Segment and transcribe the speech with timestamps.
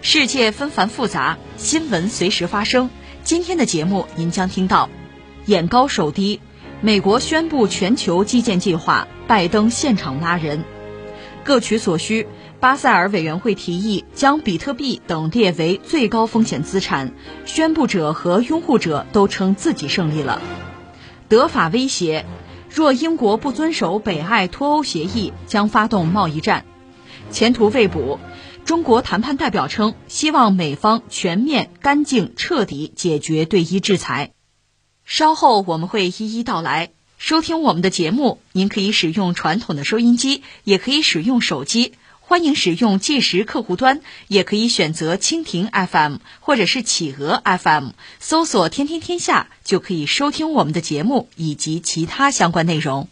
[0.00, 2.88] 世界纷繁复杂，新闻随时发生。
[3.24, 4.88] 今天的节目您将听到：
[5.44, 6.40] 眼高手低，
[6.80, 10.62] 美国宣布全球基建计划，拜登现场拉人。
[11.42, 12.28] 各取所需，
[12.60, 17.12] 巴塞尔委员会提议将比特币等列为最高风险资产，
[17.44, 20.40] 宣布者和拥护者都称自己胜利了。
[21.28, 22.24] 德法威胁，
[22.70, 26.64] 若英国不遵守北爱脱欧协议，将发动贸易战。
[27.30, 28.20] 前途未卜。
[28.68, 34.32] 中国谈判代表称，希望美方全面、干净、彻底解决对伊制裁。
[35.06, 36.90] 稍后我们会一一道来。
[37.16, 41.94] 收听我们的节目，您可以使用传统的收音机，也可以使用手机。
[42.20, 53.08] 欢迎使用计时客户端，也可以选择蜻蜓 FM 或者是企鹅 FM，搜索“天天天下”就可以收听我们的节目以及其他相关内容。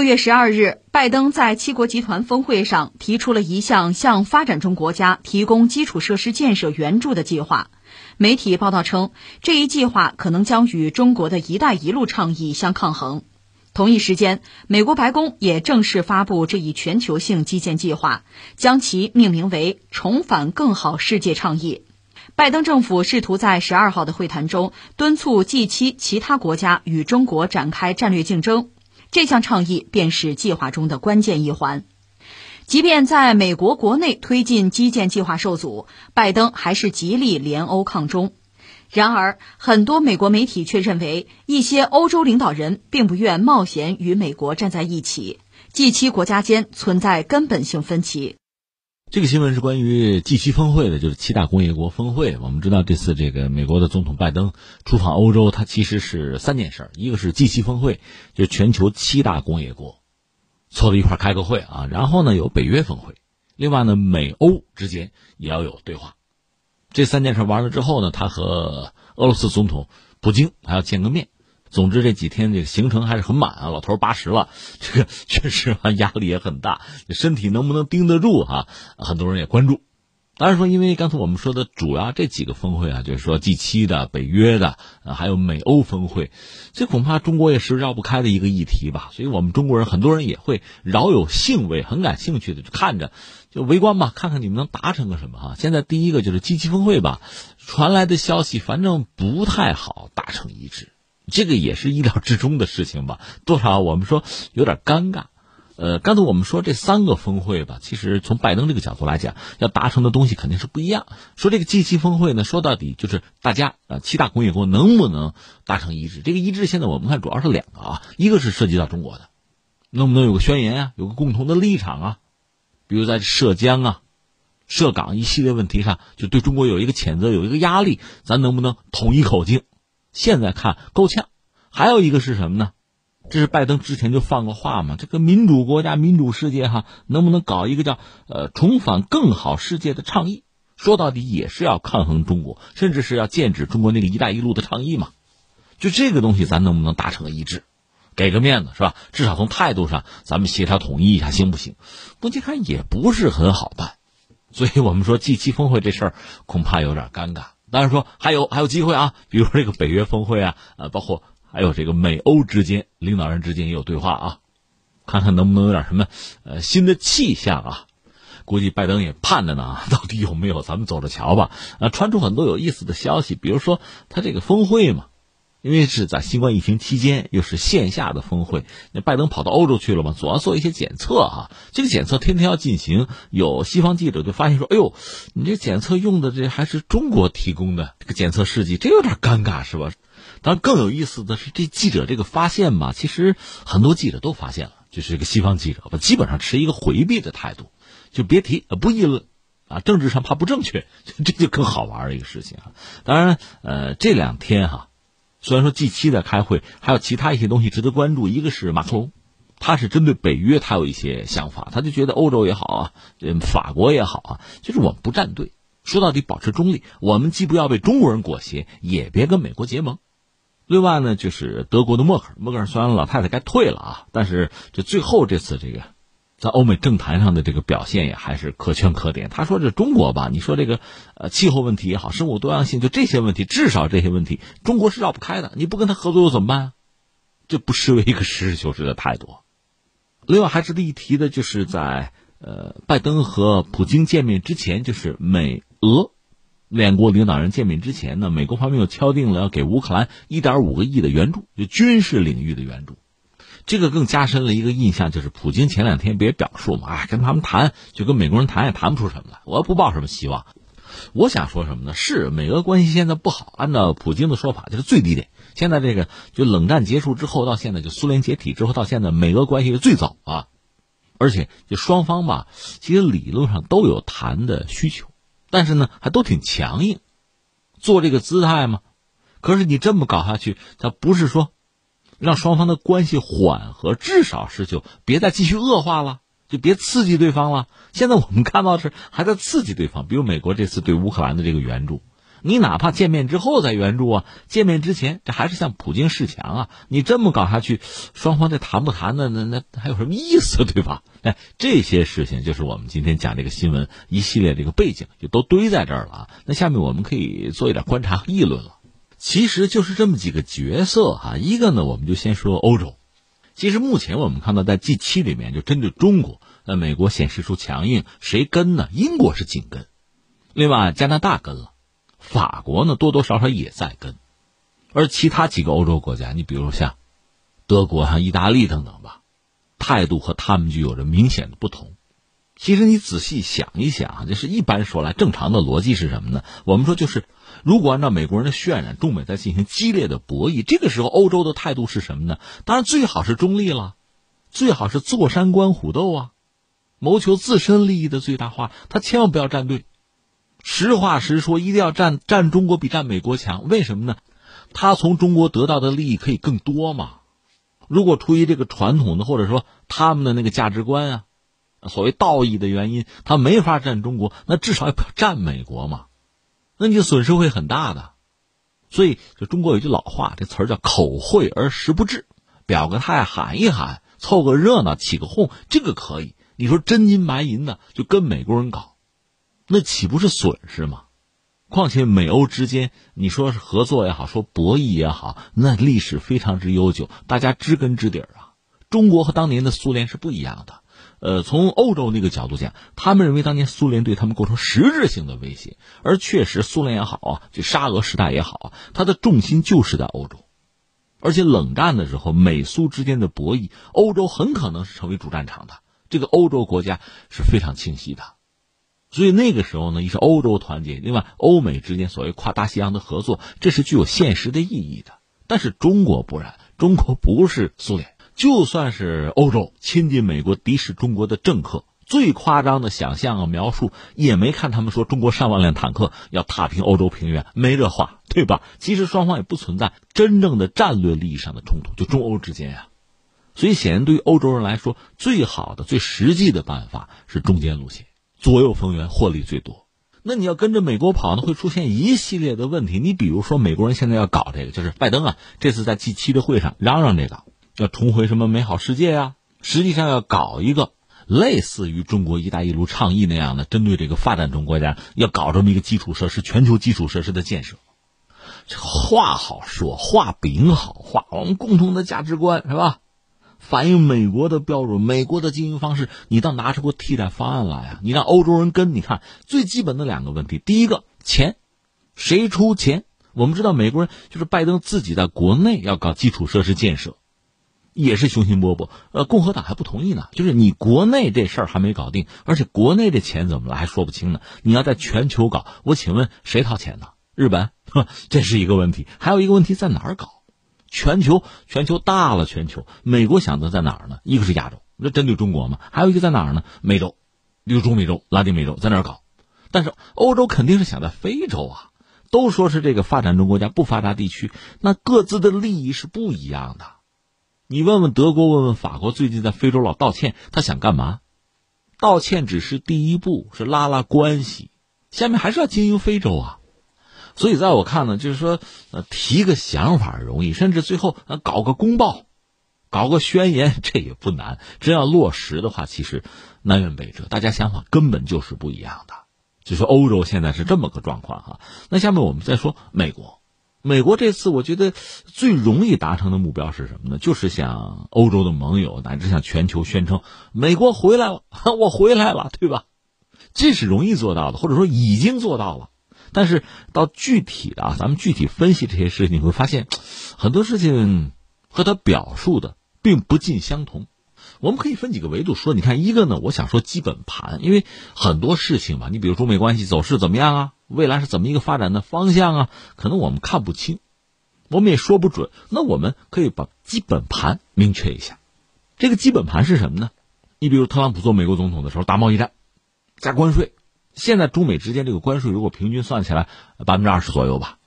[0.00, 7.68] 六月十二日，拜登在七国集团峰会上提出了一项向发展中国家提供基础设施建设援助的计划。
[8.16, 9.10] 媒体报道称，
[9.42, 13.24] 这一计划可能将与中国的一带一路倡议相抗衡。
[13.74, 18.22] 同一时间，美国白宫也正式发布这一全球性基建计划，
[18.56, 21.82] 将其命名为“重返更好世界”倡议。
[22.36, 28.70] 拜登政府试图在十二号的会谈中敦促 G 七其他国家与中国展开战略竞争。
[29.10, 31.84] 这项倡议便是计划中的关键一环。
[32.66, 38.32] 即便在美国国内推进基建计划受阻，拜登还是极力联欧抗中。
[38.88, 45.38] 然而，很多美国媒体却认为，一些欧洲领导人并不愿冒险与美国站在一起
[45.72, 48.39] ，G7 国家间存在根本性分歧。
[49.10, 52.36] 这个新闻是关于 G7 峰会的，就是七大工业国峰会。
[52.36, 54.52] 我们知道，这次这个美国的总统拜登
[54.84, 57.98] 出访欧洲，他其实是三件事：一个是 G7 峰会，
[58.34, 59.98] 就全球七大工业国
[60.68, 63.14] 凑到一块开个会啊；然后呢，有北约峰会；
[63.56, 66.14] 另外呢，美欧之间也要有对话。
[66.92, 69.88] 这三件事完了之后呢，他和俄罗斯总统
[70.20, 71.26] 普京还要见个面。
[71.70, 74.48] 总之这几天这个行程还是很满啊，老头八十了，
[74.80, 78.66] 这个确实啊压力也很大，身体能不能盯得住哈？
[78.98, 79.80] 很多人也关注。
[80.36, 86.30] 当然说，因为刚才我们说的主要这几个峰会啊，就是说 G 七的、北约的，还有美欧峰会，
[86.72, 89.10] 这恐怕中国也是绕不开的一个议题吧。
[89.12, 93.12] 所以我们中国人很多人也会饶有兴味，很感兴趣的就看着，
[93.50, 95.54] 就围观吧，看看你们能达成个什么哈。
[95.58, 97.20] 现在第一个就是 G 七峰会吧，
[97.58, 100.90] 传来的消息反正不太好达成一致。
[101.30, 105.24] 这个也是意料之中的事情吧， 多少我们说有点尴尬。
[105.76, 111.06] 呃，刚才我们说这三个峰会吧，其实从拜登这个角度来讲，要达成的东西肯定是不一样。
[111.36, 115.32] 说这个 G7 峰会呢，说到底就是大家啊，七大工业国能不能
[115.64, 116.20] 达成一致？
[116.20, 119.30] 这个一致现在我们看主要是两个啊，一个是涉及到中国的，
[119.88, 122.18] 能不能有个宣言啊，有个共同的立场啊？
[122.86, 124.00] 比如在涉疆啊、
[124.66, 129.62] 涉港一系列问题上，就对中国有一个谴责，有一个压力，咱能不能统一口径？
[130.12, 131.26] 现在看够呛，
[131.70, 132.72] 还有一个是什么呢？
[133.30, 134.96] 这是拜登之前就放过话嘛？
[134.98, 140.42] 这个民主国家、民主世界哈，能不能搞一个叫呃重返更好世界的倡议？
[140.76, 145.10] 说到底也是要抗衡中国，甚至是要剑指中国那个“一带一路”的倡议嘛？
[145.78, 147.62] 就这个东西，咱能不能达成一致？
[148.16, 148.96] 给个面子是吧？
[149.12, 151.76] 至少从态度上，咱们协调统一一下行不行？
[152.20, 153.92] 目前看也不是很好办，
[154.50, 156.14] 所以我们说 G7 峰会这事儿
[156.46, 157.44] 恐怕有点尴尬。
[157.70, 164.38] 当然说还有还有机会啊，比如这个北约峰会啊，呃，包括还有这个美欧之间领导人之间也有对话啊，
[165.06, 166.06] 看看能不能有点什么
[166.42, 167.86] 呃新的气象啊。
[168.44, 170.62] 估计拜登也盼着呢，到底有没有？
[170.62, 171.50] 咱们走着瞧吧。
[171.78, 175.06] 啊，传出很多有意思的消息，比如说他这个峰会嘛。
[175.62, 181.50] 因为是在新冠疫情期间，又是线下的峰会，那拜登跑到欧洲去了嘛，总要做一些检测哈。
[181.72, 184.94] 这个检测天天要进行，有西方记者就发现说：“哎呦，
[185.34, 189.92] 你这检测用的这还是中国提供的这个检测试剂，这有点尴尬是吧？
[190.42, 197.70] 当然，更有意思的是，这记者这个发现吧，其实很多记者都发现了，就是这个西方记者吧，基本上持一个回避的态度，
[198.10, 199.24] 就别提，不议论，
[199.68, 200.86] 啊，政治上怕不正确，
[201.24, 202.72] 这就更好玩的一个事情啊。
[203.04, 204.88] 当然，呃，这两天哈，
[205.40, 209.12] 虽然说 G 七在开会，还有其他一些东西值得关注，一个是马克龙，
[209.58, 212.92] 他是针对北约，他有一些想法，他就觉得欧洲也好啊，
[213.40, 215.52] 法国也好啊，就是我们不站队，
[215.82, 219.98] 说到底保持中立，我们既不要被中国人裹挟，也别跟美国结盟。
[220.66, 225.82] 另外呢，就是德国的默克尔，默克尔虽然老太太该退了啊，但是这最后这次这个
[226.40, 229.28] 在欧美政坛上的这个表现也还是可圈可点。
[229.28, 230.80] 他说这中国吧，你说这个
[231.14, 235.52] 呃气候问题也好，生物多样性就这些问题，至少这些问题中国是绕不开的。
[235.54, 236.72] 你不跟他合作又怎么办？
[237.46, 239.28] 这不失为一个实事求是的态度。
[240.26, 246.12] 另外还值得一提的就是在呃拜登和普京见面之前，就是美俄。
[246.68, 252.96] 两国领导人见面之前呢，美国方面又敲定了要给乌克兰一点五个亿的援助，就军事领域的援助。
[253.66, 260.46] 这个更加深了一个印象，就是普京前两天不也表述嘛，啊，跟他们谈就跟美国人谈也谈不出什么来，我不抱什么希望。
[261.12, 261.94] 我想说什么呢？
[261.94, 265.28] 是美俄关系现在不好，按照普京的说法就是最低点。
[265.54, 270.46] 现在这个就冷战结束之后到现在，就苏联解体之后到现在，美俄关系是最早啊。
[271.18, 272.48] 而且就双方吧，
[272.80, 275.08] 其实理论上都有谈的需求。
[275.50, 276.98] 但是呢，还都挺强硬，
[277.78, 278.80] 做这个姿态嘛。
[279.40, 281.52] 可是你这么搞下去，他不是说
[282.20, 287.66] 让双方的关系缓和，至少是就别再继续恶化了，就别刺激对方了。
[287.92, 292.02] 现在我们看到是还在刺激对方，比如美国这次对乌克兰的这个援助。
[292.42, 296.68] 你哪怕见面之后再援助啊，见面之前这还是向普京示强啊！
[296.88, 297.80] 你这么搞下去，
[298.14, 301.02] 双方这谈不谈的那那还有什么意思，对吧？
[301.20, 306.28] 哎，这些事情就是我们今天讲这个新闻一系列这个背景，就都堆在这儿了啊。
[306.46, 308.78] 那下面我们可以做一点观察和议论了。
[309.20, 312.96] 其实就是这么几个角色哈，一个呢，我们就先说欧洲。
[313.54, 318.88] 其实目前我们看到在 G 七里面，就针对中国，那美国显示出强硬，谁跟呢？
[318.92, 319.86] 英国是紧跟，
[320.54, 321.72] 另外加拿大跟了。
[322.18, 324.16] 法国呢，多多少少也在跟，
[324.94, 326.94] 而其他几个欧洲国家，你比如像
[327.66, 329.20] 德国、像意大利等等吧，
[329.78, 331.92] 态度和他们就有着明显的不同。
[332.56, 336.42] 其实你仔细想一想，就是一般说来，正常的逻辑是什么呢？
[336.64, 337.24] 我们说就是，
[337.64, 342.38] 如果按照美国人的渲染，中美在进行激烈的博弈，这个时候欧洲的态度是什么呢？
[342.64, 343.96] 当然最好是中立了，
[344.50, 346.30] 最好是坐山观虎斗啊，
[346.98, 349.84] 谋求自身利益的最大化，他千万不要站队。
[350.62, 353.66] 实话实说，一定要站站中国比站美国强。
[353.68, 354.16] 为什么呢？
[354.74, 357.20] 他从中国得到的利益可以更多嘛？
[357.88, 361.24] 如果出于这个传统的或者说他们的那个价值观啊，
[361.88, 366.06] 所谓道义的原因，他没法占中国，那至少要占美国嘛？
[366.82, 368.12] 那你损失会很大的。
[368.88, 372.26] 所以，就中国有句老话，这词儿叫“口惠而实不至”，
[372.64, 376.34] 表个态，喊一喊，凑个热闹，起个哄，这个可以。
[376.56, 378.96] 你说真金白银的，就跟美国人搞。
[379.68, 381.02] 那岂不是损失吗？
[381.68, 388.54] 况且美欧之间，你说是合作也好，说博弈也好，那历史非常之悠久，大家知根知底儿啊。
[388.88, 390.80] 中国和当年的苏联是不一样的。
[391.20, 400.46] 呃，从欧洲那个角度讲，他们认为当年苏联对他们构成实质性的威胁，而确实苏联也好啊，就沙俄时代也好啊，它的重心就是在欧洲，
[401.20, 405.74] 而且冷战的时候，美苏之间的博弈，欧洲很可能是成为主战场的。
[406.08, 408.22] 这个欧洲国家是非常清晰的。
[409.12, 415.12] 所以那个时候呢，一是欧洲团结，另外欧美之间所谓跨大西洋的合作，这是具有现实的意义的。
[415.46, 428.62] 但是中国不然，中国不是苏联，就算是欧洲亲近美国、敌视中国的政客，最夸张的想象和描述，也没看他们说中国上万辆坦克要踏平欧洲平原，没这话，对吧？
[428.78, 432.88] 其实双方也不存在真正的战略利益上的冲突，就中欧之间呀。
[433.54, 438.06] 所以显然，对于欧洲人来说，最好的、最实际的办法是中间路线。
[438.38, 439.86] 左右逢源，获利最多。
[440.22, 442.98] 那你要跟着美国跑呢，会出现一系列的问题。
[442.98, 447.42] 你比如说，美国人现在要搞这个，就是拜登啊，这次在 G 七的会上嚷嚷这个，
[447.80, 449.36] 要重回什么美好世界呀？
[449.62, 450.92] 实际上要搞一个
[451.26, 457.78] 类似于中国“一带一路”倡议那样的，针对这个发展中国家，要搞这么一个基础设施、全球基础设施的建设。
[458.66, 462.98] 这话好说，画饼好画，我们共同的价值观是吧？
[463.58, 468.00] 反映美国的标准，美国的经营方式，你倒拿出个替代方案来啊！
[468.02, 471.56] 你让欧洲人跟，你看最基本的两个问题：第一个，钱，
[472.14, 473.04] 谁出钱？
[473.32, 477.16] 我们知道美国人就是拜登自己在国内要搞基础设施建设，
[477.92, 478.88] 也是雄心勃勃。
[479.12, 484.40] 呃，共和党还不同意呢，就是你国内这事儿还没搞定，而且国内这钱怎么了还说不清呢。
[484.62, 487.08] 你要在全球搞，我请问谁掏钱呢？
[487.34, 487.70] 日本？
[488.28, 489.06] 这是一个问题。
[489.18, 490.28] 还有一个问题在哪儿搞？
[490.88, 492.86] 全球，全球大了，全球。
[493.02, 494.18] 美国想的在哪儿呢？
[494.24, 496.62] 一个是亚洲，这针对中国嘛；还有一个在哪儿呢？
[496.82, 497.16] 美洲，
[497.64, 499.20] 比如中美洲、拉丁美洲，在哪儿搞？
[499.70, 501.90] 但是欧洲肯定是想在非洲啊。
[502.32, 506.86] 都说是这个发展中国家、不发达地区，那各自的利益是不一样的。
[507.72, 511.20] 你问问德国，问问法国，最近在非洲老道歉，他想干嘛？
[512.00, 514.72] 道歉只是第一步，是拉拉关系，
[515.12, 516.58] 下面还是要经营非洲啊。
[517.36, 518.58] 所以，在我看呢，就是说，
[518.90, 522.24] 呃，提个想法容易，甚至最后呃搞个公报，
[522.90, 524.58] 搞个宣言，这也不难。
[524.80, 526.24] 真要落实的话，其实
[526.62, 529.14] 南辕北辙，大家想法根本就是不一样的。
[529.62, 531.60] 就说欧洲现在是这么个状况哈。
[531.88, 533.39] 那下面我们再说美国，
[533.82, 534.92] 美国这次我觉得
[535.24, 537.18] 最容易达成的目标是什么呢？
[537.18, 540.20] 就是向欧洲的盟友乃至向全球宣称，
[540.52, 541.44] 美国回来了，
[541.78, 542.84] 我回来了，对吧？
[543.54, 545.88] 这是容易做到的，或者说已经做到了。
[546.32, 549.88] 但是到具体的啊，咱们具体分析这些事情，你会发现
[550.36, 551.32] 很多事情
[551.68, 554.06] 和他表述的并不尽相同。
[554.60, 563.98] 我们可以分几个维度说，你看一个呢，我想说基本盘，因为很多事情嘛，你比如中美关系走势怎么样啊，未来是怎么一个发展的方向啊，可能我们看不清，
[564.68, 565.50] 我们也说不准。
[565.70, 568.38] 那我们可以把基本盘明确一下。
[568.98, 570.10] 这个基本盘是什么呢？
[570.58, 572.52] 你比如特朗普做美国总统的时候，打贸易战，
[573.16, 573.72] 加关税。
[574.12, 576.48] 现在中美之间这个关税如果平均算起来
[576.84, 577.78] 百分之二十左右吧。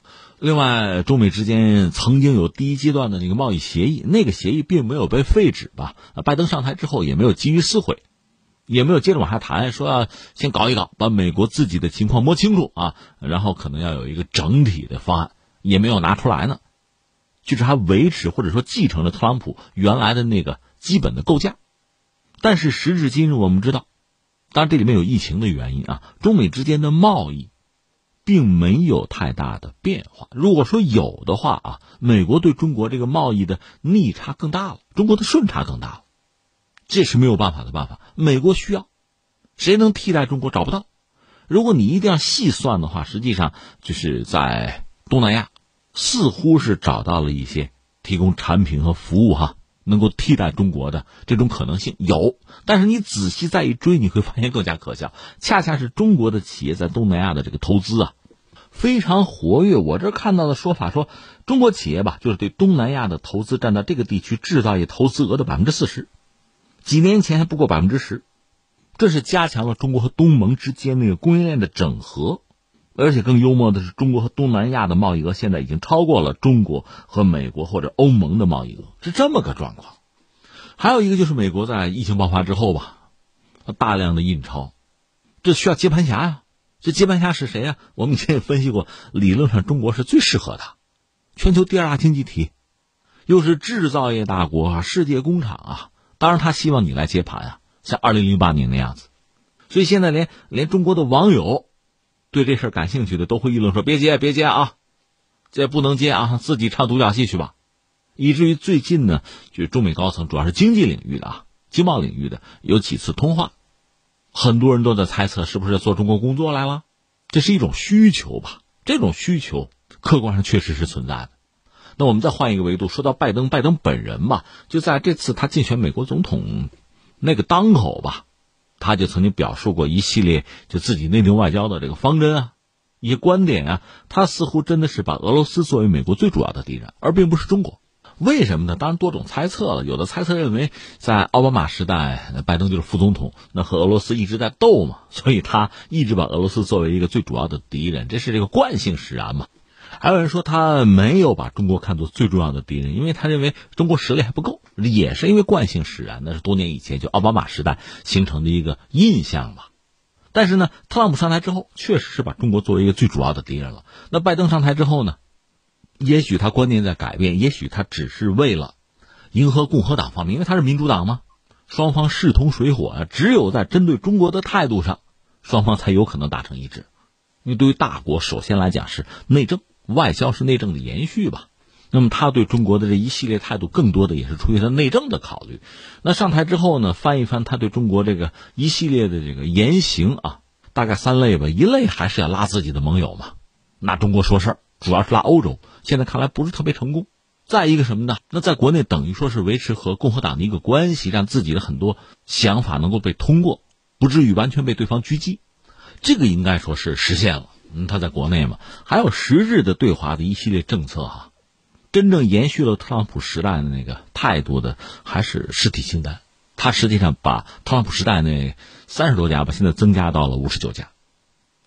[0.44, 5.96] 另外，中美之间曾经有第一阶段的那个贸易协议，那个协议并没有被废止吧？
[6.26, 8.04] 拜登上台之后也没有急于撕毁，
[8.66, 15.32] 也没有接着往下谈，说要先搞一搞，把美国自己的情况摸清楚啊，然后可能要有一个整体的方案，
[15.62, 16.60] 也没有拿出来呢。
[17.42, 21.56] 就是还维持或者说继承了特朗普原来的那个基本的构架，
[22.42, 23.86] 但是时至今日，我们知道。
[24.52, 26.04] 当然，这里面有疫情的原因啊。
[26.20, 27.50] 中美之间的贸易，
[28.26, 30.28] 并没有太大的变化。
[30.32, 36.04] 如果说有的话啊，美国对中国这个贸易的逆差更大了，中国的顺差更大了，
[36.88, 38.00] 这是没有办法的办法。
[38.16, 38.88] 美国需要，
[39.58, 40.52] 谁能替代中国？
[40.52, 40.86] 找不到。
[41.48, 45.50] 如果你一定要细算的话，实际上就是在东南亚，
[45.94, 49.56] 似乎是找到了一些提供产品和服务哈。
[49.84, 55.14] 能够替代中国的这种可能性有，但是你仔细再一追，你会发现更加可笑。
[55.40, 58.14] 恰恰是中国的企业在东南亚的这个投资啊，
[58.72, 59.76] 非常活跃。
[59.76, 61.10] 我这看到的说法说，
[61.46, 66.08] 中国企业吧，就是对东南亚的投资占到这个地区制造业投资额的百分之四十，
[66.84, 68.24] 几年前还不过百分之十。
[68.96, 72.43] 这是加强了中国和东盟之间那个供应链的整合。
[72.96, 79.96] 而且更幽默的是，中国和东南亚的贸易额现在已经超过了中国和美国或者欧盟的贸易额，是这么个状况。
[80.76, 82.98] 还有一个就是美国在疫情爆发之后吧，
[83.80, 84.74] 大量的印钞，
[85.42, 86.44] 这需要接盘侠呀。
[86.82, 87.78] 这接盘侠是谁呀？
[87.96, 90.64] 我们以前也分析过，理论上中国是最适合的，
[91.36, 92.52] 全球第二大经济体，
[93.26, 95.90] 又是制造业大国啊，世界工厂啊。
[96.20, 99.10] 当然，他希望你来接盘啊，像二零零八年那样子。
[99.70, 101.66] 所以现在连连中国的网友。
[102.34, 104.74] 对这事儿感兴趣的都会议论说：“别接，别接啊，
[105.52, 107.54] 这不能接啊，自己唱独角戏去吧。”
[108.18, 109.22] 以至于最近呢，
[109.52, 113.54] 就中美高层，主要是经济领域的啊，经贸领域的有几次通话，
[114.32, 116.84] 很多人都在猜测是不是做中国工作来了。
[117.30, 118.60] 这是一种需求吧？
[118.84, 119.70] 这种需求
[120.02, 121.30] 客观上确实是存在的。
[121.98, 126.70] 那我们再换一个维度，说到拜登，拜登本人吧，就在这次他竞选美国总统
[127.20, 128.26] 那个当口吧。
[128.84, 132.54] 他就曾经表述过一系列就自己内定外交的这个方针啊，
[133.00, 137.80] 一些观点啊，他似乎真的是把俄罗斯作为美国最主要的敌人，而并不是中国。
[138.20, 138.76] 为什么呢？
[138.76, 139.84] 当然多种猜测了。
[139.84, 149.48] 有的猜测认为，在奥巴马时代，拜登就是副总统，那和俄罗斯一直在斗嘛， 所以他一直把俄罗斯作为一个最主要的敌人，这是这个惯性使然嘛。
[150.00, 156.22] 还有人说他没有把中国看作最重要的敌人，因为他认为中国实力还不够，也是因为惯性使然。
[156.24, 159.70] 那是多年以前就奥巴马时代形成的一个印象吧。
[160.32, 163.86] 但是呢，特朗普上台之后，确实是把中国作为一个最主要的敌人了。
[164.10, 165.18] 那拜登上台之后呢，
[166.00, 168.76] 也许他观念在改变，也许他只是为了
[169.32, 171.22] 迎合共和党方面，因为他是民主党嘛，
[171.68, 173.06] 双方势同水火啊。
[173.06, 175.00] 只有在针对中国的态度上，
[175.42, 176.86] 双方才有可能达成一致。
[177.44, 179.60] 因为对于大国，首先来讲是内政。
[179.86, 181.50] 外交是内政的延续吧，
[181.96, 185.62] 那么他对中国的这一系列态度，更多的也是出于他内政的考虑。
[186.02, 190.40] 那上台之后呢，翻一翻他对中国这个一系列的这个言行啊，
[190.74, 191.48] 大概三类吧。
[191.48, 193.34] 一类还是要拉自己的盟友嘛，
[193.78, 195.60] 拿中国说事儿，主要是拉欧洲。
[195.84, 197.06] 现在看来不是特别成功。
[197.46, 198.18] 再一个什么呢？
[198.32, 203.62] 那在国内等于说是维持和共和党的一个关系，让自己的很多想法能够被通过，
[204.00, 205.42] 不至于完全被对方狙击。
[206.02, 207.50] 这个应该说是实现了。
[207.72, 211.30] 嗯，他在国内嘛，还有实质的对华的一系列政策哈，
[211.94, 216.20] 真正延续了特朗普时代的那个态度的，还是实体清单。
[216.56, 218.56] 他实际上把特朗普时代那
[218.88, 220.90] 三十多家吧，现在增加到了五十九家。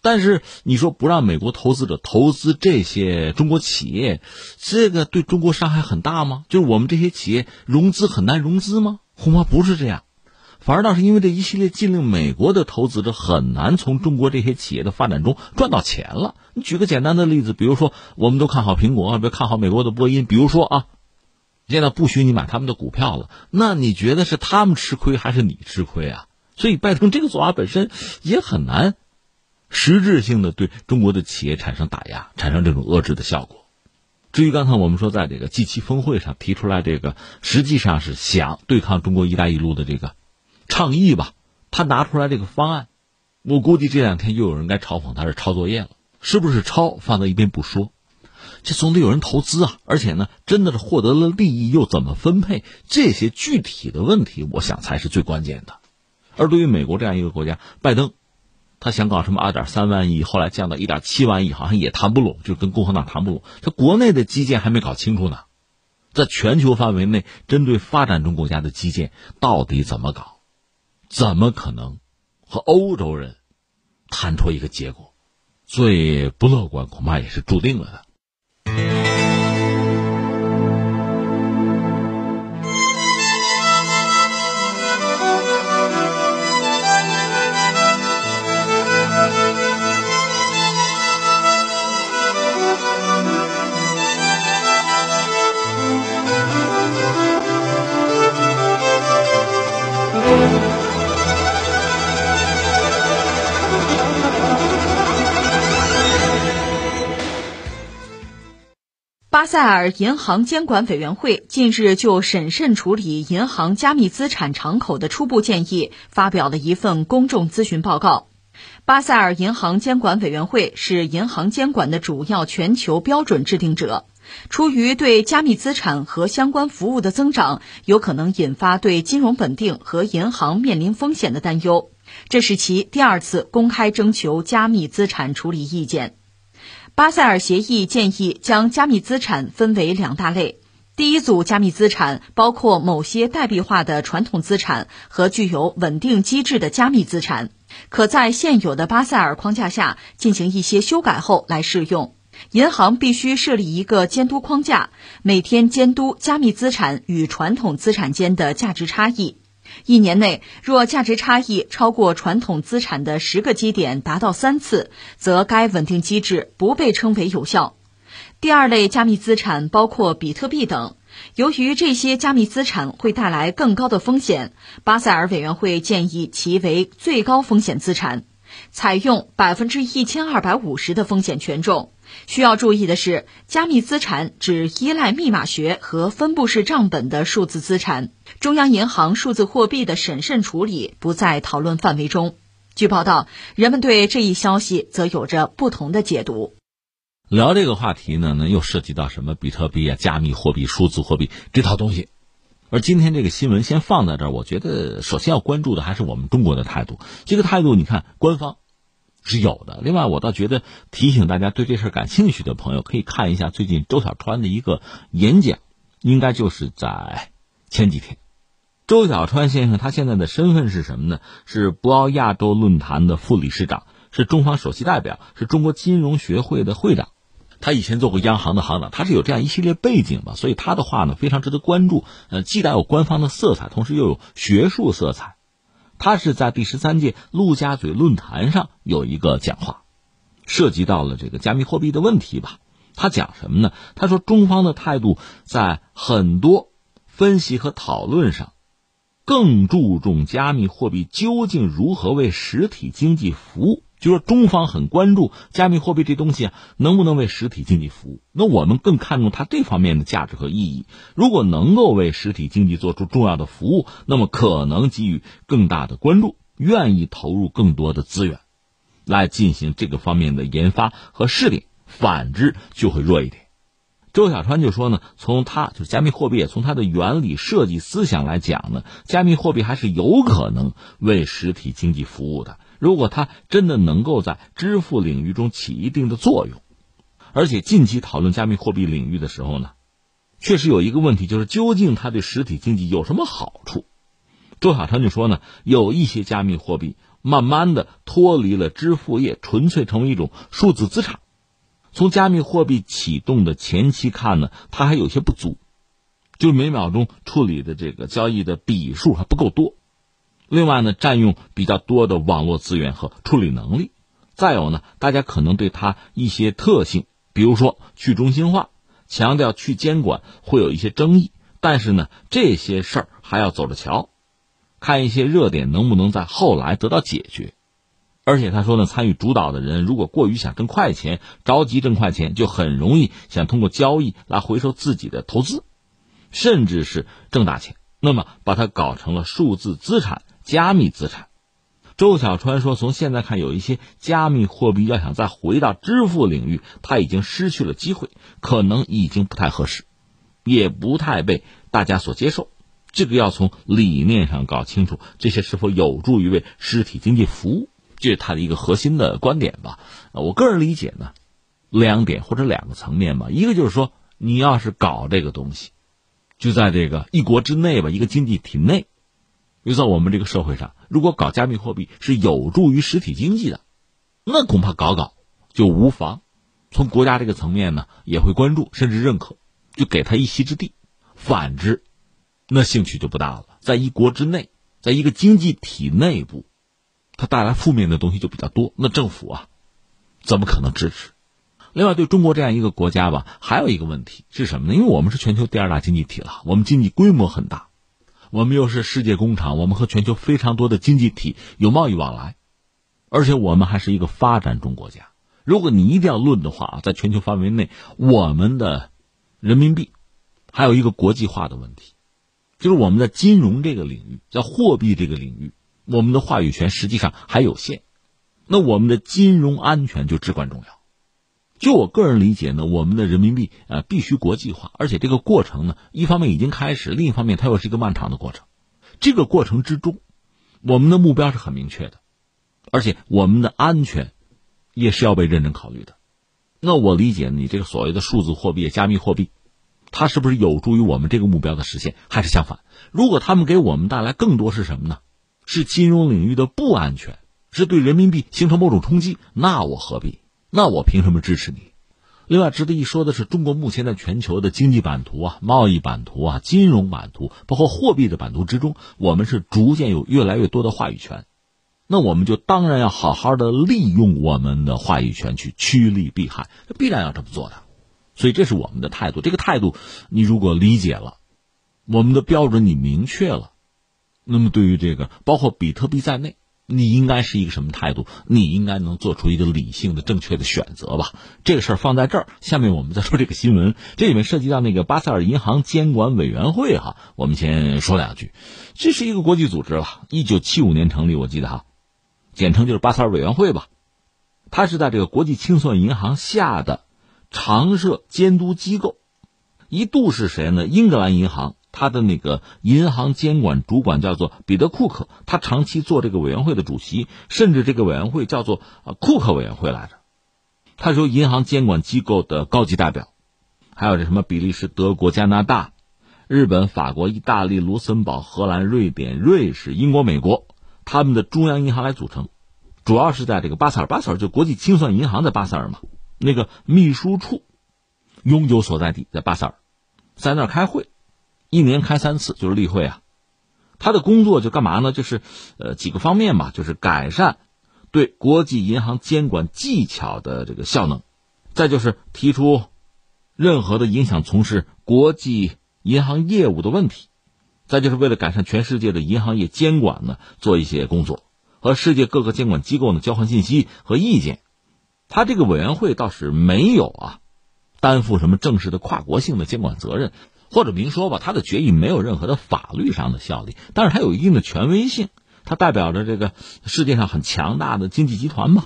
[0.03, 4.21] 但是你说不让美国投资者投资这些中国企业，
[4.59, 6.45] 这个对中国伤害很大吗？
[6.49, 8.99] 就是我们这些企业融资很难融资吗？
[9.17, 10.03] 恐怕不是这样，
[10.67, 16.35] 反而倒是因为这一系列禁令，美国的投资者很难从中国这些企业的发展中赚到钱了。
[16.55, 20.87] 你举个简单的例子，比如说我们都看好苹果，别看好美国的波音，比如说啊，
[21.69, 26.27] 现在不许你买他们的股票了，那你觉得是他们吃亏还是你吃亏啊？
[26.57, 27.89] 所以拜登这个做法本身
[28.23, 28.97] 也很难。
[29.69, 33.67] 实质性的对中国的企业产生打压，产生这种遏制的效果。
[34.33, 40.17] 至于刚才我们说，在这个 G7 峰会上提出来这个，实际上是想对抗中国“一带一路”的这个
[40.69, 41.33] 倡议吧？
[41.71, 42.89] 他拿出来这个方案，
[43.43, 45.89] 我估计这两天又有人该嘲讽他是抄作业了。
[46.21, 46.97] 是不是抄？
[46.97, 47.93] 放在一边不说，
[48.63, 49.79] 这总得有人投资啊！
[49.85, 52.65] 而且呢，真的是获得了利益又怎么分配？
[52.89, 55.75] 这些具体的问题，我想才是最关键的。
[56.37, 58.13] 而对于美国这样一个国家，拜登。
[58.79, 63.43] 他想搞什么二点三万亿，后来降到一点七万亿，好像也谈不拢，就跟共和党谈不拢。
[63.63, 65.41] 他国内的基建还没搞清楚呢，
[66.13, 70.36] 在全球范围内，针对发展中国家的基建到底怎么搞，
[71.09, 72.01] 怎么可能
[72.41, 73.37] 和欧洲人
[74.09, 75.15] 谈出一个结果？
[75.65, 78.06] 最不乐观，恐怕也是注定了的。
[109.37, 118.29] 巴塞尔银行监管委员会近日就审慎处理银行加密资产敞口的初步建议发表了一份公众咨询报告。
[118.87, 124.07] 巴塞尔银行监管委员会是银行监管的主要全球标准制定者。
[124.49, 131.91] 出于对加密资产和相关服务的增长有可能引发对金融稳定和银行面临风险的担忧，
[132.31, 136.17] 这是其第二次公开征求加密资产处理意见。
[136.97, 140.61] 巴塞尔协议建议将加密资产分为两大类。
[140.97, 147.51] 第一组加密资产包括某些代币化的传统资产和具有稳定机制的加密资产，
[147.91, 152.17] 可在现有的巴塞尔框架下进行一些修改后来适用。
[152.53, 154.89] 银行必须设立一个监督框架，
[155.23, 159.37] 每天监督加密资产与传统资产间的价值差异。
[159.85, 167.77] 一年内，若价值差异超过传统资产的十个基点达到三次，则该稳定机制不被称为有效。
[168.41, 170.97] 第二类加密资产包括比特币等，
[171.35, 174.53] 由于这些加密资产会带来更高的风险，
[174.85, 178.25] 巴塞尔委员会建议其为最高风险资产，
[178.71, 181.93] 采用百分之一千二百五十的风险权重。
[182.27, 192.37] 需要注意的是，加密资产只依赖密码学和分布式账本的数字资产，中央银行数字货币的审慎处理不在讨论范围中。
[192.75, 196.55] 据报道，人们对这一消息则有着不同的解读。
[197.29, 202.09] 聊这个话题呢，那又涉及到什么比特币啊、加密货币、数字货币这套东西。
[202.69, 206.99] 而今天这个新闻先放在这儿，我觉得首先要关注的还是我们中国的态度。
[207.25, 208.59] 这个态度，你看官方。
[209.27, 209.81] 是有的。
[209.83, 215.59] 另外，我倒觉得提醒大家，对这事儿感兴趣的朋友可以看一下最近周小川的一个演讲，
[216.01, 217.31] 应该就是在
[217.69, 218.17] 前几天。
[218.87, 221.21] 周小川先生他现在的身份是什么呢？
[221.45, 227.09] 是博鳌亚洲论坛的副理事长，是中方首席代表，是中国金融学会的会长。
[227.59, 232.05] 他以前做过央行的行长，他是有这样一系列背景吧，所以他的话呢非常值得关注。
[232.29, 235.36] 呃，既带有官方的色彩，同时又有学术色彩。
[235.99, 239.83] 他是在第十三届陆家嘴论坛上有一个讲话，
[240.47, 242.59] 涉及到了这个加密货币的问题吧。
[242.95, 243.73] 他讲什么呢？
[243.95, 246.69] 他说中方的态度在很多
[247.07, 248.53] 分析和讨论上，
[249.25, 253.83] 更注重加密货币究竟如何为实体经济服务。
[254.07, 258.23] 就说中方很关注加密货币这东西啊，能不能为实体经济服务？
[258.31, 260.87] 那我们更看重它这方面的价值和意义。
[261.17, 268.39] 如果能够为实体经济做出重要的服务，那么可能给予更大的关注，愿意投入更多的资源，
[269.05, 271.65] 来进行这个方面的研发和试点。
[271.85, 273.43] 反之就会弱一点。
[274.13, 282.59] 周小川就说呢，从他就是加密货币，从它的原理、设计、思想来讲呢，加密货币还是有可能为实体经济服务的。
[282.79, 286.63] 如果它真的能够在支付领域中起一定的作用，
[287.33, 289.73] 而且近期讨论加密货币领域的时候呢，
[290.39, 293.85] 确实有一个问题，就是究竟它对实体经济有什么好处？
[294.61, 301.21] 周小川就说呢，有一些加密货币慢慢的脱离了支付业，纯粹成为一种数字资产。
[301.93, 305.59] 从加密货币启动的前期看呢，它还有些不足，
[306.39, 309.75] 就每秒钟处理的这个交易的笔数还不够多。
[310.49, 313.93] 另外呢，占用比较多的网络资源和处理能力。
[314.35, 318.71] 再有呢，大家可能对它一些特性，比如说去中心化。
[319.09, 321.31] 强调去监管会有一些争议，
[321.61, 324.09] 但是呢，这些事儿还要走着瞧，
[324.81, 327.55] 看一些热点能不能在后来得到解决。
[328.25, 335.63] 而且他说呢，参与主导的人如果过于想挣快钱，着急挣快钱，就很容易想通过交易来回收自己的投资，
[336.33, 337.77] 甚至是挣大钱。
[338.01, 341.27] 那么把它搞成了数字资产、加密资产。
[341.97, 349.85] 周小川说：“从现在看，有一些加密货币要想再回到支付领域，它已经失去了机会，可能已经不太合适，
[350.45, 352.49] 也不太被大家所接受。
[352.93, 359.81] 这个要从理念上搞清楚，这些是否有助于为实体经济服务，这是他的一个核心的观点吧。
[360.13, 361.13] 我个人理解呢，
[361.71, 363.31] 两点或者两个层面吧。
[363.31, 365.71] 一个就是说，你要是搞这个东西，
[366.39, 368.87] 就在这个一国之内吧，一个经济体内。”
[369.67, 373.61] 就在我们这个社会上，如果搞加密货币是有助于实体经济的，
[374.25, 375.15] 那恐怕搞搞
[375.53, 376.23] 就无妨。
[376.71, 379.39] 从国家这个层面呢，也会关注甚至认可，
[379.75, 380.73] 就给他一席之地。
[381.17, 381.83] 反之，
[382.49, 383.47] 那兴趣就不大了。
[383.59, 384.51] 在一国之内，
[384.81, 386.47] 在一个经济体内部，
[387.17, 388.73] 它带来负面的东西就比较多。
[388.77, 389.49] 那政府啊，
[390.23, 391.11] 怎么可能支持？
[391.73, 394.75] 另外，对中国这样一个国家吧，还有一个问题是什么呢？
[394.75, 397.69] 因为我们是全球第二大经济体了，我们经济规模很大。
[398.31, 402.37] 我们又是世界工厂，我们和全球非常多的经济体有贸易往来，
[403.09, 405.09] 而且我们还是一个发展中国家。
[405.45, 408.91] 如果你一定要论的话啊，在全球范围内，我们的
[409.39, 409.93] 人民币
[410.53, 411.95] 还有一个国际化的问题，
[412.59, 415.53] 就是我们在金融这个领域，在货币这个领域，
[415.85, 417.83] 我们的话语权实际上还有限。
[418.49, 420.76] 那我们的金融安全就至关重要。
[421.59, 428.47] 就我个人理解呢，我们的人民币呃必须国际化，而且这个过程呢，一方面已经开始，另一方面它又是一个漫长的过程。
[429.01, 429.99] 这个过程之中，
[430.63, 432.01] 我们的目标是很明确的，
[432.71, 434.13] 而且我们的安全
[434.75, 435.97] 也是要被认真考虑的。
[436.61, 439.31] 那我理解你这个所谓的数字货币、加密货币，
[439.91, 441.95] 它是不是有助于我们这个目标的实现？
[442.09, 442.61] 还是相反？
[442.91, 444.99] 如果他们给我们带来更多是什么呢？
[445.45, 447.19] 是金融领域的不安全，
[447.51, 449.17] 是对人民币形成某种冲击？
[449.33, 450.19] 那我何必？
[450.57, 451.59] 那我凭什么支持你？
[452.27, 461.27] 另外，值得一说的是，中国目前在全球的经济版图啊、贸易版图啊、金融版图，包括货币的版图之中，我们是逐渐有越来越多的话语权。
[461.87, 467.57] 那我们就当然要好好的利用我们的话语权去趋利避害，必然要这么做的。
[468.15, 469.21] 所以，这是我们的态度。
[469.21, 469.77] 这个态度，
[470.09, 471.19] 你如果理解了，
[471.85, 473.51] 我们的标准你明确了，
[474.25, 476.37] 那么对于这个，包括比特币在内。
[476.67, 478.07] 你应该是一个什么态度？
[478.27, 481.13] 你应该能做出一个理性的、正确的选择吧。
[481.45, 483.77] 这个事儿放在这儿，下面我们再说这个新闻。
[483.97, 488.33] 这里面涉及到那个巴塞尔银行监管委员会哈，我们先说两句。
[488.75, 491.65] 这是一个国际组织了，一九七五年成立，我记得哈，
[492.33, 493.69] 简称就是巴塞尔委员会吧。
[494.51, 496.85] 它是在这个国际清算银行下的
[497.31, 498.97] 常设监督机构，
[499.69, 500.67] 一度是谁呢？
[500.67, 501.55] 英格兰银行。
[501.79, 509.97] 他的那个银行监管主管叫做彼得·库克，他长期做这个委员会的主席，甚至这个委员会叫做呃库克委员会来着。
[510.79, 513.09] 他是由银行监管机构的高级代表，
[513.75, 515.73] 还有这什么比利时、德国、加拿大、
[516.29, 520.47] 日本、法国、意大利、卢森堡、荷兰、瑞典、瑞士、英国、美国
[520.87, 522.31] 他们的中央银行来组成，
[522.87, 525.81] 主要是在这个巴塞尔，巴塞尔就国际清算银行在巴塞尔嘛，
[526.17, 527.43] 那个秘书处
[528.23, 529.55] 永久所在地在巴塞尔，
[530.15, 530.89] 在那开会。
[531.57, 533.01] 一年开三次，就是例会啊。
[533.79, 534.93] 他的工作就干嘛呢？
[534.93, 535.23] 就是
[535.57, 537.39] 呃几个方面吧，就是改善
[537.91, 541.01] 对国际银行监管技巧的这个效能，
[541.55, 542.65] 再就是提出
[543.37, 547.09] 任何的影响从事国际银行业务的问题，
[547.67, 551.23] 再就是为了改善全世界的银行业监管呢，做一些工作，
[551.61, 554.41] 和世界各个监管机构呢交换信息和意见。
[555.09, 557.21] 他这个委员会倒是没有啊，
[557.81, 560.13] 担负什么正式的跨国性的监管责任。
[560.51, 565.09] 或者明说吧，他的决议没有任何的法律上的效力，但是它有一定的权威性，
[565.45, 566.33] 它代表着这个
[566.65, 568.65] 世界上很强大的经济集团嘛，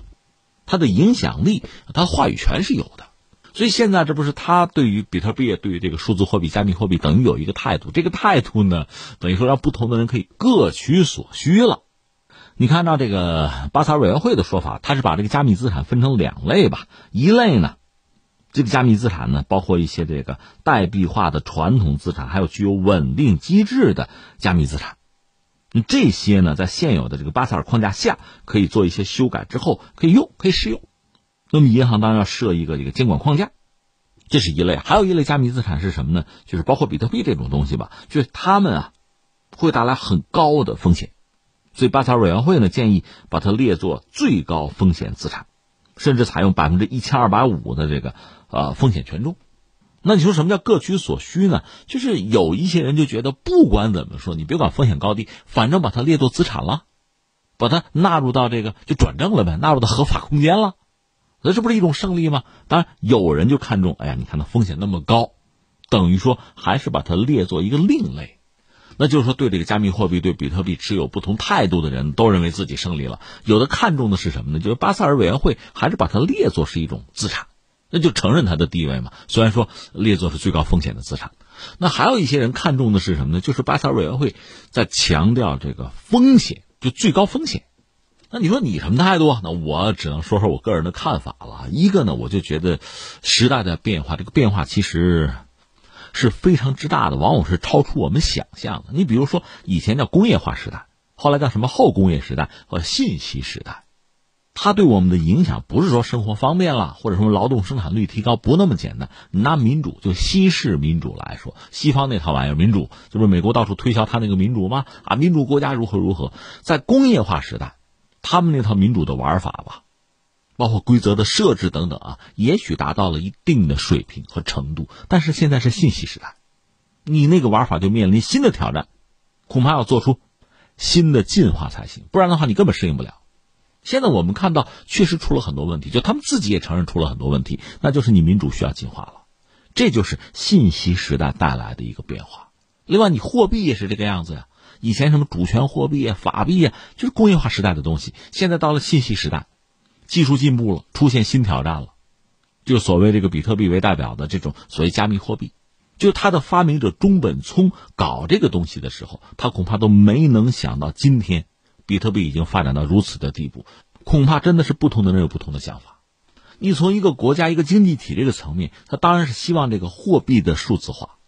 [0.67, 1.63] 它的影响力，
[1.95, 3.05] 它话语权是有的。
[3.53, 8.87] 所以现在这不是他对于比特币、对于这个数字货币、加密货币等于有一个态度，这个态度呢，
[9.19, 11.83] 等于说让不同的人可以各取所需了。
[12.55, 17.75] 你看到这个巴萨委员会的说法，他是把这个加密资产分成两类吧，一类呢。
[18.53, 24.09] 这个加密资产呢，包括一些这个代币化的传统资产，还有具有稳定机制的
[24.39, 24.97] 加密资产。
[25.87, 30.83] 这些呢，在现有的这个巴塞尔框架下，可以做一些修改之后可以用，可以适用。
[31.53, 33.53] 那么银行当然要设一个这个监管框架，
[34.29, 34.77] 这是一类。
[34.77, 36.25] 还有一类加密资产是什么呢？
[36.45, 38.93] 就是包括比特币这种东西吧，就是他们啊，
[39.57, 41.11] 会带来很高的风险，
[41.73, 45.47] 所以巴塞尔委员会呢建议把它列作最高风险资产，
[46.01, 48.15] 甚至采用百分之一千二百五的这个
[48.49, 49.37] 呃风险权重。
[50.01, 51.63] 那你说什么叫各取所需呢？
[51.85, 56.85] 就是有一些人就觉得，不管怎么说，你别管风险高低，反正把它列作资产了，
[57.59, 60.77] 把它纳入到这个就转正了呗，纳入到合法空间了，
[61.43, 62.45] 那这不是一种胜利吗？
[62.67, 65.33] 当然，有人就看中，哎呀，你看它风险那么高，
[65.91, 68.40] 等于说还是把它列作一个另类，
[69.01, 73.19] 那就是说对这个加密货币、对比特币持有不同态度的人都认为自己胜利了。
[73.47, 74.59] 有的看重的是什么呢？
[74.59, 77.47] 就是巴塞尔委员会还是把它列作是一种资产。
[77.89, 79.11] 那就承认它的地位嘛。
[79.27, 81.33] 虽然说列作是最高风险的资产，
[81.79, 83.41] 那还有一些人看重的是什么呢？
[83.41, 84.37] 就是巴塞尔委员会
[84.69, 87.63] 在强调这个风险，就最高风险。
[88.31, 89.35] 那你说你什么态度？
[89.43, 91.69] 那我只能说说我个人的看法了。
[91.71, 92.81] 一个呢，我就觉得
[93.23, 95.33] 时代的变化，这个变化其实
[96.13, 98.93] 是非常之大的，往往是超出我们想象的。
[98.93, 103.85] 你比如说，以前叫工业化时代，后来叫什么后工业时代和信息时代。
[104.53, 109.09] 它对我们的影响不是说生活方便了，或者说劳动生产率提高，不那么简单。
[109.31, 114.87] 拿民主就西式民主来说，西方那套玩意儿民主，就是美国到处推销他那个民主吗？
[115.05, 116.33] 啊，民主国家如何如何？
[116.63, 117.77] 在工业化时代，
[118.23, 119.85] 他们那套民主的玩法吧，
[120.61, 124.91] 包括规则的设置等等啊，也许达到了一定的水平和程度。
[125.09, 126.35] 但是现在是信息时代，
[127.05, 128.89] 你那个玩法就面临新的挑战，
[129.47, 130.21] 恐怕要做出
[130.77, 133.15] 新的进化才行，不然的话你根本适应不了。
[133.83, 139.23] 现在我们看到，确实出了很多问题，就他们自己也承认出了很多问题，那就是你民主需要进化了，
[139.75, 142.51] 这就是信息时代带来的一个变化。
[142.85, 144.47] 另外，你货币也是这个样子呀，
[144.81, 149.47] 以前什么主权货币啊、法币啊，就是工业化时代的东西，现在到了信息时代，
[150.11, 151.95] 技术进步了，出现新挑战了，
[152.65, 155.53] 就所谓这个比特币为代表的这种所谓加密货币，
[155.99, 161.47] 就它的发明者中本聪搞这个东西的时候，他恐怕都没能想到今天。
[161.87, 163.65] 比特币已经发展到如此的地步，
[164.05, 166.01] 恐怕真的是不同的人有不同的想法。
[166.59, 171.19] 你从一个国家、一个经济体这个层面，他当然是希望这个货币的数字化，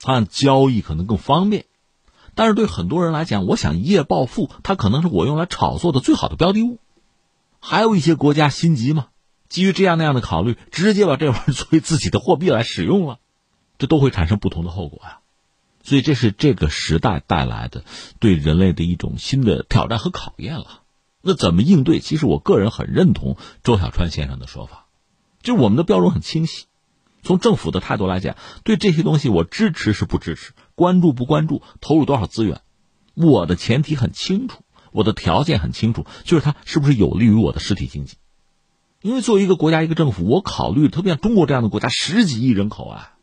[0.00, 1.64] 它交易可能更方便。
[2.34, 6.78] 但是对很多人来讲，我想一夜暴富，它可能是我用来炒作的最好的标的物。
[7.60, 9.08] 还有一些国家心急嘛，
[9.48, 13.18] 基于这样那样的考虑，直接把这玩意儿作为自己的货币来使用了，
[13.78, 15.20] 这都会产生不同的后果呀。
[15.82, 17.84] 所以这是这个时代带来的
[18.18, 20.82] 对人类的一种新的挑战和考验了。
[21.22, 21.98] 那怎么应对？
[21.98, 24.86] 其实我个人很认同周小川先生的说法，
[25.42, 26.66] 就我们的标准很清晰。
[27.22, 32.60] 从政府的态度来讲，对这些东西我支持是不支持，关注不关注，投入多少资源，
[33.14, 34.62] 我的前提很清楚，
[34.98, 38.16] 我的条件很清楚，就是它是不是有利于我的实体经济。
[39.00, 43.14] 因为作为一个国家一个政府，我考虑，特别像中国这样的国家，十几亿人口啊。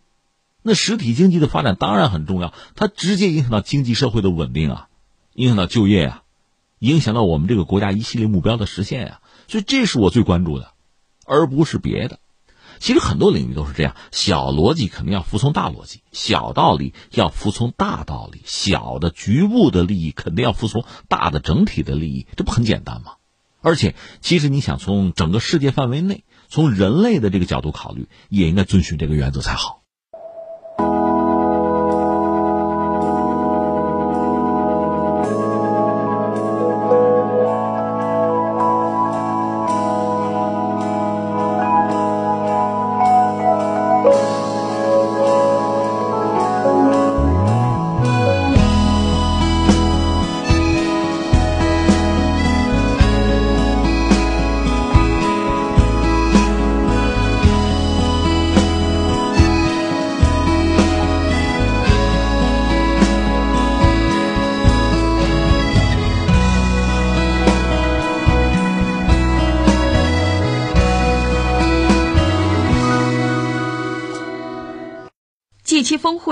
[0.62, 4.88] 那实体经济的发展当然很重要，它直接影响到经济社会的稳定啊，
[5.34, 6.24] 影响到就业啊，
[6.80, 9.20] 影响到我们这个国家一系列目标的实现呀。
[9.50, 10.72] 所以这是我最关注的，
[11.26, 12.20] 而不是别的。
[12.80, 23.14] 其实很多领域都是这样，小逻辑肯定要服从大逻辑，小道理要服从大道理，小的局部的利益肯定要服从大的整体的利益，这不很简单吗？
[23.62, 29.82] 而且，其实你想从整个世界范围内，从人类的这个角度考虑，也应该遵循这个原则才好。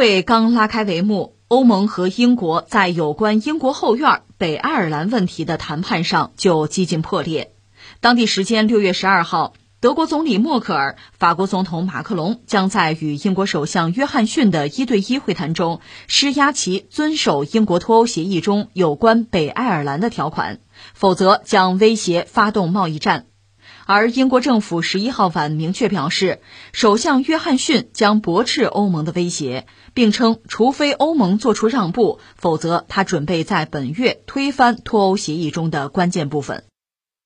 [0.04, 7.54] 会刚拉开帷幕，欧盟和英国在有关英国后院北爱尔兰问题的谈判上就几近破裂。
[8.02, 20.60] 当地时间六月十二号，德国总理默克尔、法国总统马克龙将在与英国首相约翰逊的一对一会谈中施压其遵守英国脱欧协议中有关北爱尔兰的条款，
[20.94, 23.28] 否则将威胁发动贸易战。
[23.86, 26.40] 而英国政府十一号晚明确表示，
[26.72, 36.64] 首相约翰逊将驳斥欧盟的威胁，并称，除非欧盟做出让步，否则他准备在本月推翻脱欧协议中的关键部分。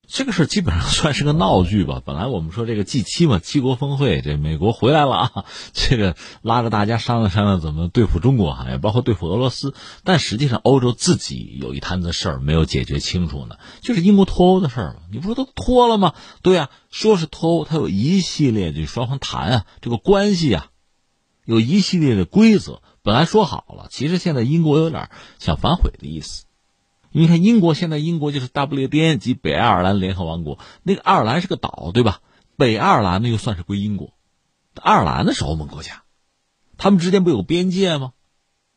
[0.09, 2.01] 这个事基本上 算是个闹剧吧。
[2.03, 9.73] 本来我们说这个 G 七嘛，七国峰会，这美国回来了啊，这个拉着大家商量商量怎么对付中国哈，也包括对付俄罗斯。
[10.05, 15.01] 但实际上，欧洲自己有一摊子事儿没有解决清楚呢，就是英国脱欧的事儿嘛。
[15.11, 16.13] 你不说都脱了吗？
[16.41, 20.67] 对呀，说是脱欧，它有一系列就双方谈啊，这个关系啊，
[21.45, 22.81] 有一系列的规则。
[23.03, 26.46] 本来说好了，其实现在英国有点想反悔的意思。
[27.11, 32.19] 你看，英国现在英国就是大不列颠及北爱尔兰联合王国，那个爱尔兰是个岛，对吧？
[32.57, 34.13] 北爱尔兰呢又算是归英国，
[34.75, 36.03] 爱尔兰的是欧盟国家，
[36.77, 38.11] 他们之间不有边界吗？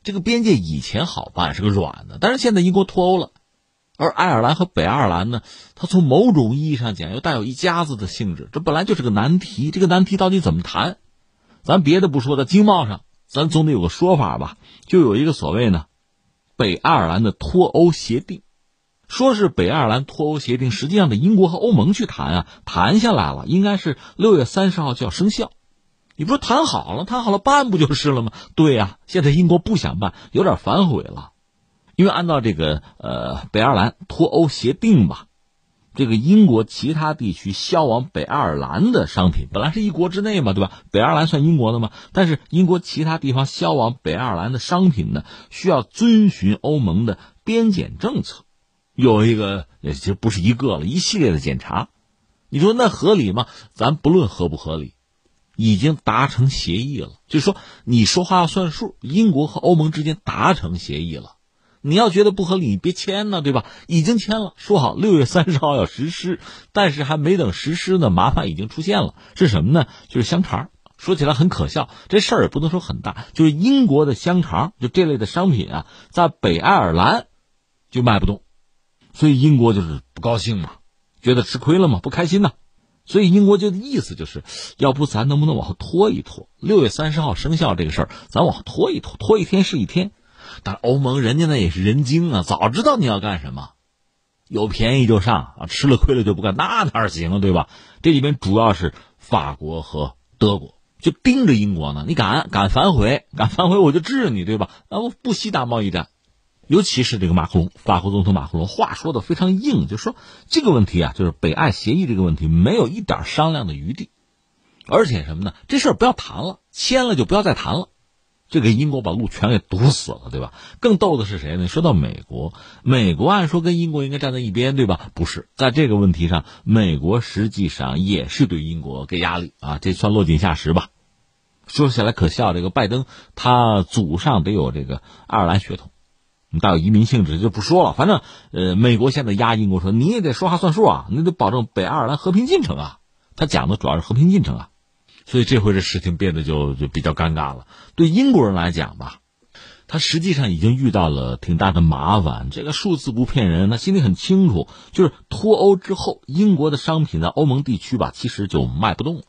[0.02, 3.32] 这个边界以前好办，是个软的，但是现在英国脱欧了，
[3.98, 5.42] 而爱尔兰和北爱尔兰呢，
[5.74, 9.70] 它从某种意义上讲又带有一家子的性质，这本来就是个难题。
[9.70, 10.96] 这个难题到底怎么谈？
[11.62, 14.56] 咱别的不说，在经贸上，咱总得有个说法吧？
[14.86, 15.84] 就有一个所谓呢。
[16.60, 18.42] 北爱尔兰的脱欧协定，
[19.08, 25.52] 说是北爱尔兰脱欧协定，实际上的英国和欧盟去谈啊，谈下来了，应该是六月三十号就要生效。
[26.16, 28.32] 你不是谈好了，谈好了办不就是了吗？
[28.54, 31.30] 对呀，现在英国不想办，有点反悔了，
[31.96, 35.28] 因为按照这个呃北爱尔兰脱欧协定吧。
[35.94, 40.82] 这个英国其他地区销往北爱尔兰的商品，本来是一国之内嘛，对吧？
[40.92, 41.90] 北爱尔兰算英国的嘛？
[42.12, 48.44] 但是英国其他地方销往北爱尔兰的商品呢，需要遵循欧盟的边检政策，
[48.94, 51.88] 有一个也就不是一个了，一系列的检查。
[52.48, 53.46] 你说那合理吗？
[53.72, 54.94] 咱不论合不合理，
[55.56, 58.96] 已经达成协议了，就是说你说话要算数。
[59.00, 61.36] 英国和欧盟之间达成协议了。
[61.82, 63.64] 你要觉得不合理，你别签呢，对吧？
[63.86, 66.40] 已经签了，说好六月三十号要实施，
[66.72, 69.14] 但是还没等实施呢，麻烦已经出现了。
[69.34, 69.86] 是什么呢？
[70.08, 70.70] 就是香肠。
[70.98, 77.28] 说起来很可笑，这事儿也不能说很大，就是英国的香肠，就这类的商品啊，在北爱尔兰
[77.90, 78.42] 就卖不动，
[79.14, 80.72] 所以英国就是不高兴嘛，
[81.22, 82.52] 觉得吃亏了嘛，不开心呐。
[83.06, 84.44] 所以英国就的意思就是，
[84.76, 86.50] 要不咱能不能往后拖一拖？
[86.58, 90.12] 六月三十号生效这个事儿，咱往后拖一拖，拖一天是一天。
[90.62, 93.70] 但欧盟人家那也是人精啊，早知道你要干什么，
[94.48, 97.68] 有便宜就上啊，吃了亏了就不干，那哪行啊对吧？
[98.02, 104.70] 这里边主要是法国和德国就盯着英国呢，你敢敢反悔，敢反悔我就治你，对吧？
[104.88, 106.08] 啊，我不惜打贸易战，
[106.66, 110.16] 尤其是这个马克龙，法国总统马克龙话说的非常硬，就说
[110.48, 114.10] 这个问题啊，就是北爱协议这个问题没有一点商量的余地，
[114.86, 115.54] 而且什么呢？
[115.68, 117.89] 这事儿不要谈了，签了就不要再谈了。
[118.50, 120.52] 这给英国把路全给堵死了，对吧？
[120.80, 121.68] 更逗的是谁呢？
[121.68, 125.10] 说到美国，美国按说跟英国应该站在一边，对吧？
[125.14, 130.88] 不是，在这个问题上，美国实际上也是对英国给压力啊，这算落井下石吧。
[131.68, 133.04] 说起来可笑，这个拜登
[133.36, 135.92] 他祖上得有这个爱尔兰血统，
[136.60, 137.92] 带有移民性质就不说了。
[137.92, 142.98] 反正呃，美国现在压英国说你也得说话算数啊，你得保证北爱尔兰和平进程啊。
[143.36, 144.68] 他讲的主要是和平进程啊。
[145.26, 147.66] 所以这回这事情变得就就比较尴尬了。
[147.94, 149.20] 对英国人来讲吧，
[149.86, 152.48] 他实际上已经遇到了挺大的麻烦。
[152.50, 159.22] 这个数字不骗人，他心里很清楚，就是脱欧之后，英国的商品在欧盟地区吧，其实就卖不动了。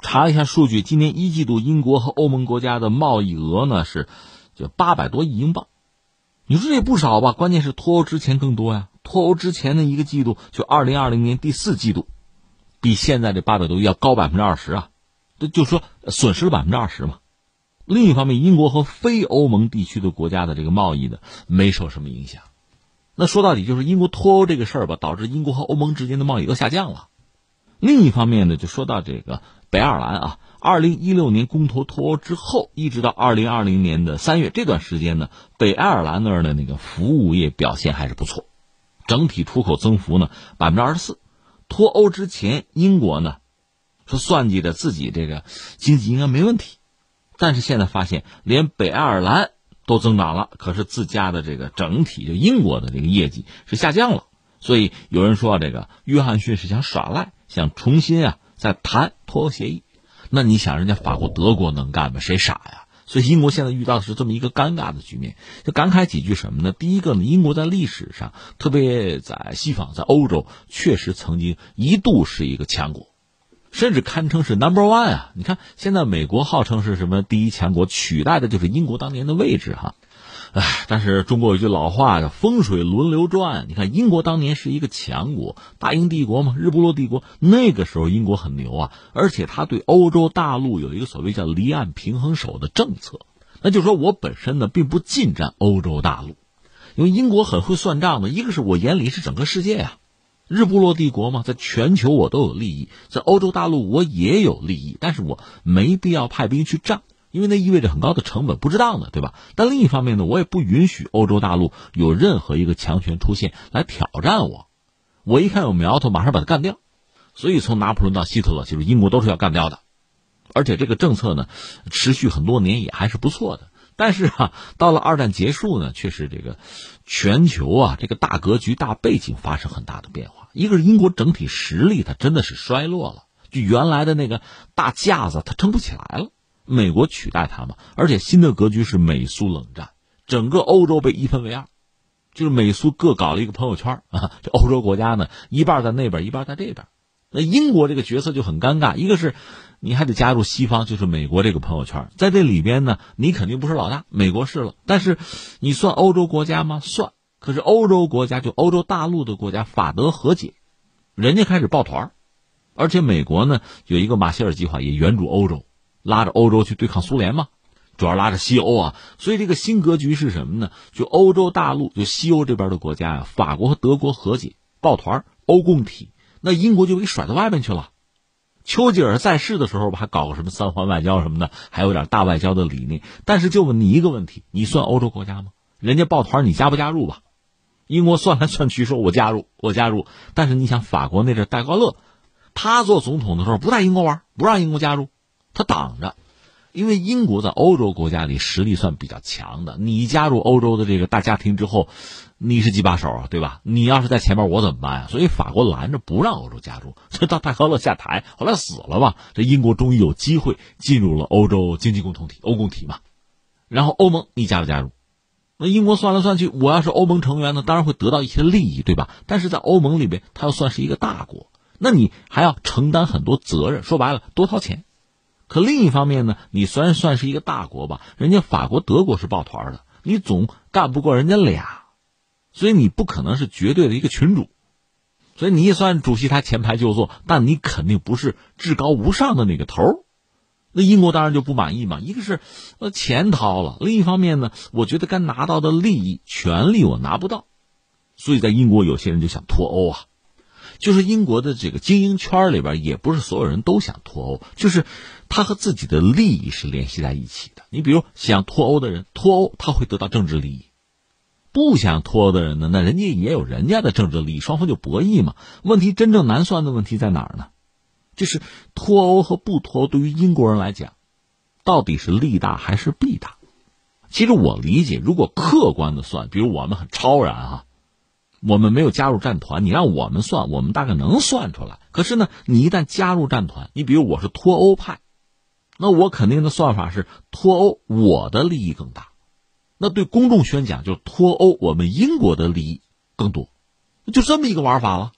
[0.00, 4.06] 查一下数据，今年一季度英国和欧盟国家的贸易额呢是
[4.54, 5.68] 就八百多亿英镑。
[6.46, 7.32] 你说这也不少吧？
[7.32, 8.88] 关键是脱欧之前更多呀。
[9.02, 12.06] 脱欧之前的一个季度，就二零二零年第四季度，
[12.80, 14.88] 比现在这八百多亿要高百分之二十啊。
[15.48, 17.18] 就说损失了百分之二十嘛。
[17.86, 22.42] 另一方面，英国和非欧盟地区的国家的这个贸易呢，没受什么影响。
[23.14, 27.08] 那说到底，就是英国脱欧这个事儿吧，导致英国和欧盟之间的贸易都下降了。
[27.78, 35.28] 另一方面呢，就说到这个北爱尔兰啊，二零一六年公投脱欧之后，一直到二零二零年的三月这段时间呢，
[35.58, 38.46] 北爱尔兰那儿的那个服务业表现还是不错，
[39.06, 41.18] 整体出口增幅呢百分之二十四。
[41.68, 43.36] 脱欧之前，英国呢。
[44.06, 45.44] 说算计着自己这个
[45.76, 46.78] 经济应该没问题，
[47.38, 49.50] 但是现在发现连北爱尔兰
[49.86, 54.24] 都增长了，可是自家的这个整体就英国的这个业绩是下降了。
[54.60, 59.82] 所以有人说这个约翰逊是想耍赖，想重新啊再谈脱欧协议。
[60.30, 62.20] 那你想人家法国、德国能干吗？
[62.20, 62.86] 谁傻呀？
[63.06, 65.36] 所以英国现在遇到的是这么一个尴尬的局面。
[65.64, 66.72] 就感慨几句什么呢？
[66.72, 73.13] 第一个呢，英国在历史上，特别在西方，在欧洲，确实曾经一度是一个强国。
[73.74, 75.30] 甚至堪称是 number one 啊！
[75.34, 79.96] 你看，现在美国号称是什么第一强国，取代的就是英国当年的位置哈。
[80.52, 83.66] 唉，但是中国有句老话叫“风水轮流转”。
[83.68, 87.24] 你看，英国当年是一个强国，大英帝国嘛，日不落帝国。
[87.40, 93.18] 那个时候，英国很牛啊，而且他对欧洲大陆有一个所谓叫“离岸平衡手”的政策。
[93.60, 96.36] 那就是说我本身呢，并不进占欧洲大陆，
[96.94, 98.28] 因为英国很会算账的。
[98.28, 99.94] 一个是我眼里是整个世界呀，
[100.48, 107.02] 日不落帝国嘛，在全球我都有利益，在欧洲大陆我也有利益，但是我没必要派兵去战。
[107.30, 109.34] 因为那意味着很高的成本，不值当的，对吧？
[109.56, 114.68] 但另一方面呢，我也不允许欧洲大陆有任何一个强权出现来挑战我。
[115.24, 116.78] 我一看有苗头，马上把它干掉。
[117.34, 119.80] 所以从拿破仑到希特勒，其实英国都是要干掉的。
[120.52, 121.48] 而且这个政策呢，
[121.90, 123.70] 持续很多年也还是不错的。
[123.96, 126.58] 但是啊，到了二战结束呢，却是这个
[127.04, 130.48] 全球啊这个大格局、大背景发生很大的变化。
[130.52, 134.40] 一个是英国整体实力它真的是衰落了，就原来的那个
[134.74, 136.30] 大架子它撑不起来了。
[136.66, 139.90] 美国取代他嘛，而且新的格局是美苏冷战，
[140.26, 141.66] 整个欧洲被一分为二，
[142.32, 146.86] 就是美苏各搞了一个朋友圈啊， 这欧洲国家呢一半在那边，一半在这边。
[147.30, 149.34] 那英国这个角色就很尴尬，一个是
[149.84, 155.18] 你还得加入西方，就是美国这个朋友圈，在这里边呢，你肯定不是老大，美国是了，但是
[155.60, 156.80] 你算欧洲国家吗？
[156.80, 157.12] 算。
[157.38, 160.54] 可是欧洲国家就欧洲大陆的国家法德和解，
[161.14, 162.12] 人家开始抱团
[162.74, 165.66] 而且美国呢有一个马歇尔计划，也援助欧洲。
[166.02, 167.48] 拉着欧洲去对抗苏联嘛，
[167.98, 170.70] 主要拉着西欧啊，所以这个新格局是什么呢？
[170.92, 177.90] 就欧洲大陆，就西欧这边的国家呀，法国和德国和解抱团，欧共体，那英国就给甩到外面去了。
[178.64, 183.02] 丘吉尔在世的时候吧，还搞个什么三环外交什么的，还有点大外交的理念。
[183.24, 185.50] 但是就问你一个问题：你算欧洲国家吗？
[185.78, 187.20] 人家抱团，你加不加入吧？
[187.86, 190.06] 英国算来算去说，我加入，我加入。
[190.32, 191.96] 但是你想，法国那阵戴高乐，
[192.54, 195.08] 他做总统的时候不带英国玩，不让英国加入。
[195.52, 196.16] 他挡着，
[196.72, 199.76] 因为英国在欧洲国家里实力算比较强的。
[199.78, 201.88] 你加入欧洲的这个大家庭之后，
[202.46, 203.60] 你是几把手啊，对吧？
[203.62, 205.06] 你要是在前面，我怎么办呀？
[205.08, 206.94] 所以法国拦着不让欧洲加入。
[207.08, 209.16] 所以到戴高乐下台，后来死了吧？
[209.32, 212.98] 这英国终于有机会进入了欧洲经济共同体，欧共体嘛。
[213.68, 214.90] 然后欧盟你加不加入？
[215.56, 219.08] 那英国算来算去，我要是欧盟成员呢，当然会得到一些利益，对吧？
[219.26, 223.82] 但是在欧盟里边，它要算是一个大国，那你还要承担很多责任。
[223.82, 224.84] 说白了，多掏钱。
[225.46, 231.83] 可另一方面呢，你虽然算是一个大国吧，人家法国、德国是抱团的，你总干不过人家俩，
[232.54, 234.48] 所以你不可能是绝对的一个群主，
[235.36, 240.06] 所以你也算主席他前排就坐，但你肯定不是至高无上的那个头
[240.72, 242.40] 那英国当然就不满意嘛，一个是
[242.78, 247.46] 呃钱掏了，另一方面呢，我觉得该拿到的利益、权利我拿不到，
[248.16, 249.98] 所以在英国有些人就想脱欧啊。
[250.80, 254.84] 就是英国的这个精英圈里边，也不是所有人都想脱欧，就是
[255.28, 257.62] 他和自己的利益是联系在一起的。
[257.70, 260.70] 你比如想脱欧的人，脱欧他会得到政治利益；
[261.54, 265.36] 不想脱欧的人呢，那人家也有人家的政治利益，双方就博弈嘛。
[265.62, 267.46] 问题真正难算的问题在哪儿呢？
[268.16, 268.42] 就是
[268.74, 270.94] 脱欧和不脱欧对于英国人来讲，
[271.62, 273.36] 到底是利大还是弊大？
[274.10, 277.64] 其实我理解，如果客观的算，比如我们很超然啊。
[278.46, 281.78] 我们没有加入战团，你让我们算，我们大概能算出来。
[281.92, 284.98] 可是呢，你一旦加入战团，你比如我是脱欧派，
[285.78, 289.13] 那我肯定的算法是脱欧，我的利益更大。
[289.84, 292.80] 那对公众宣讲就是脱欧，我们英国的利益
[293.16, 293.50] 更多，
[294.10, 295.12] 就这么一个玩法了，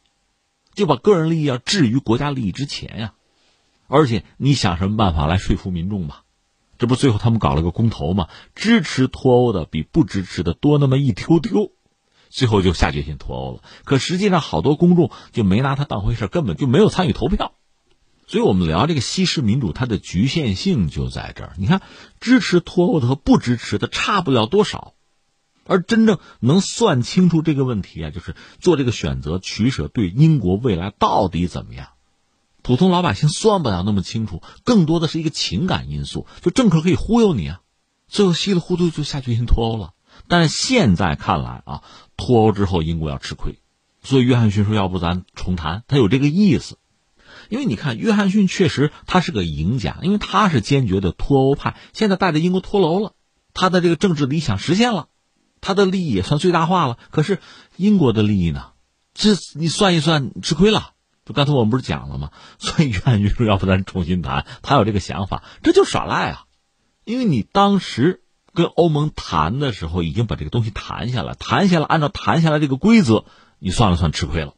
[0.75, 3.15] 就把个人利益要置于国家利益之前呀。
[3.87, 6.25] 而且你想什么办法来说服民众吧？
[6.79, 8.27] 这不最后他们搞了个公投嘛？
[8.57, 11.71] 支持脱欧的比不支持的多那么一丢丢。
[12.29, 17.53] 最后就下决心脱欧了，可实际上好多公众就没拿他当回事，根本就没有参与投票。
[18.27, 21.55] 所以我们聊这个西式民主，它的局限性就在这儿。
[21.59, 21.83] 你看，
[22.21, 24.95] 支持脱欧的和不支持的差不了多少，
[25.65, 31.89] 而真正能算清楚这个问题啊，就是做这个选择取舍，对英国未来到底怎么样，
[32.63, 36.27] 普通老百姓算不了那么清楚，更多的是一个情感因素。
[36.43, 37.61] 就政客可以忽悠你啊，
[38.09, 39.93] 最后稀里糊涂就下决心脱欧了。
[40.29, 41.83] 但是现在看来啊。
[42.19, 43.59] 脱欧之后，英国要吃亏，
[44.03, 46.79] 所以约翰逊说：“要不咱重谈？”他有这个意思，
[47.49, 53.13] 因为你看，约翰逊确实他是个赢家，因为他是坚决的脱欧派，现在带着英国脱欧了，
[53.55, 55.09] 他的这个政治理想实现了，
[55.61, 56.99] 他的利益也算最大化了。
[57.11, 57.41] 可是
[57.77, 58.73] 英国的利益呢？
[59.15, 60.91] 这你算一算，吃亏了。
[61.25, 62.31] 就刚才我们不是讲了吗？
[62.59, 66.45] 所以约翰逊说：“要不咱重新谈？”他有这个想法，这就耍赖啊！
[67.05, 68.23] 因为你当时。
[68.57, 73.27] 跟欧盟谈的时候，已经把这个东西谈下来，谈下来，按照谈下来这个规则，
[73.59, 74.55] 你算了算吃亏了，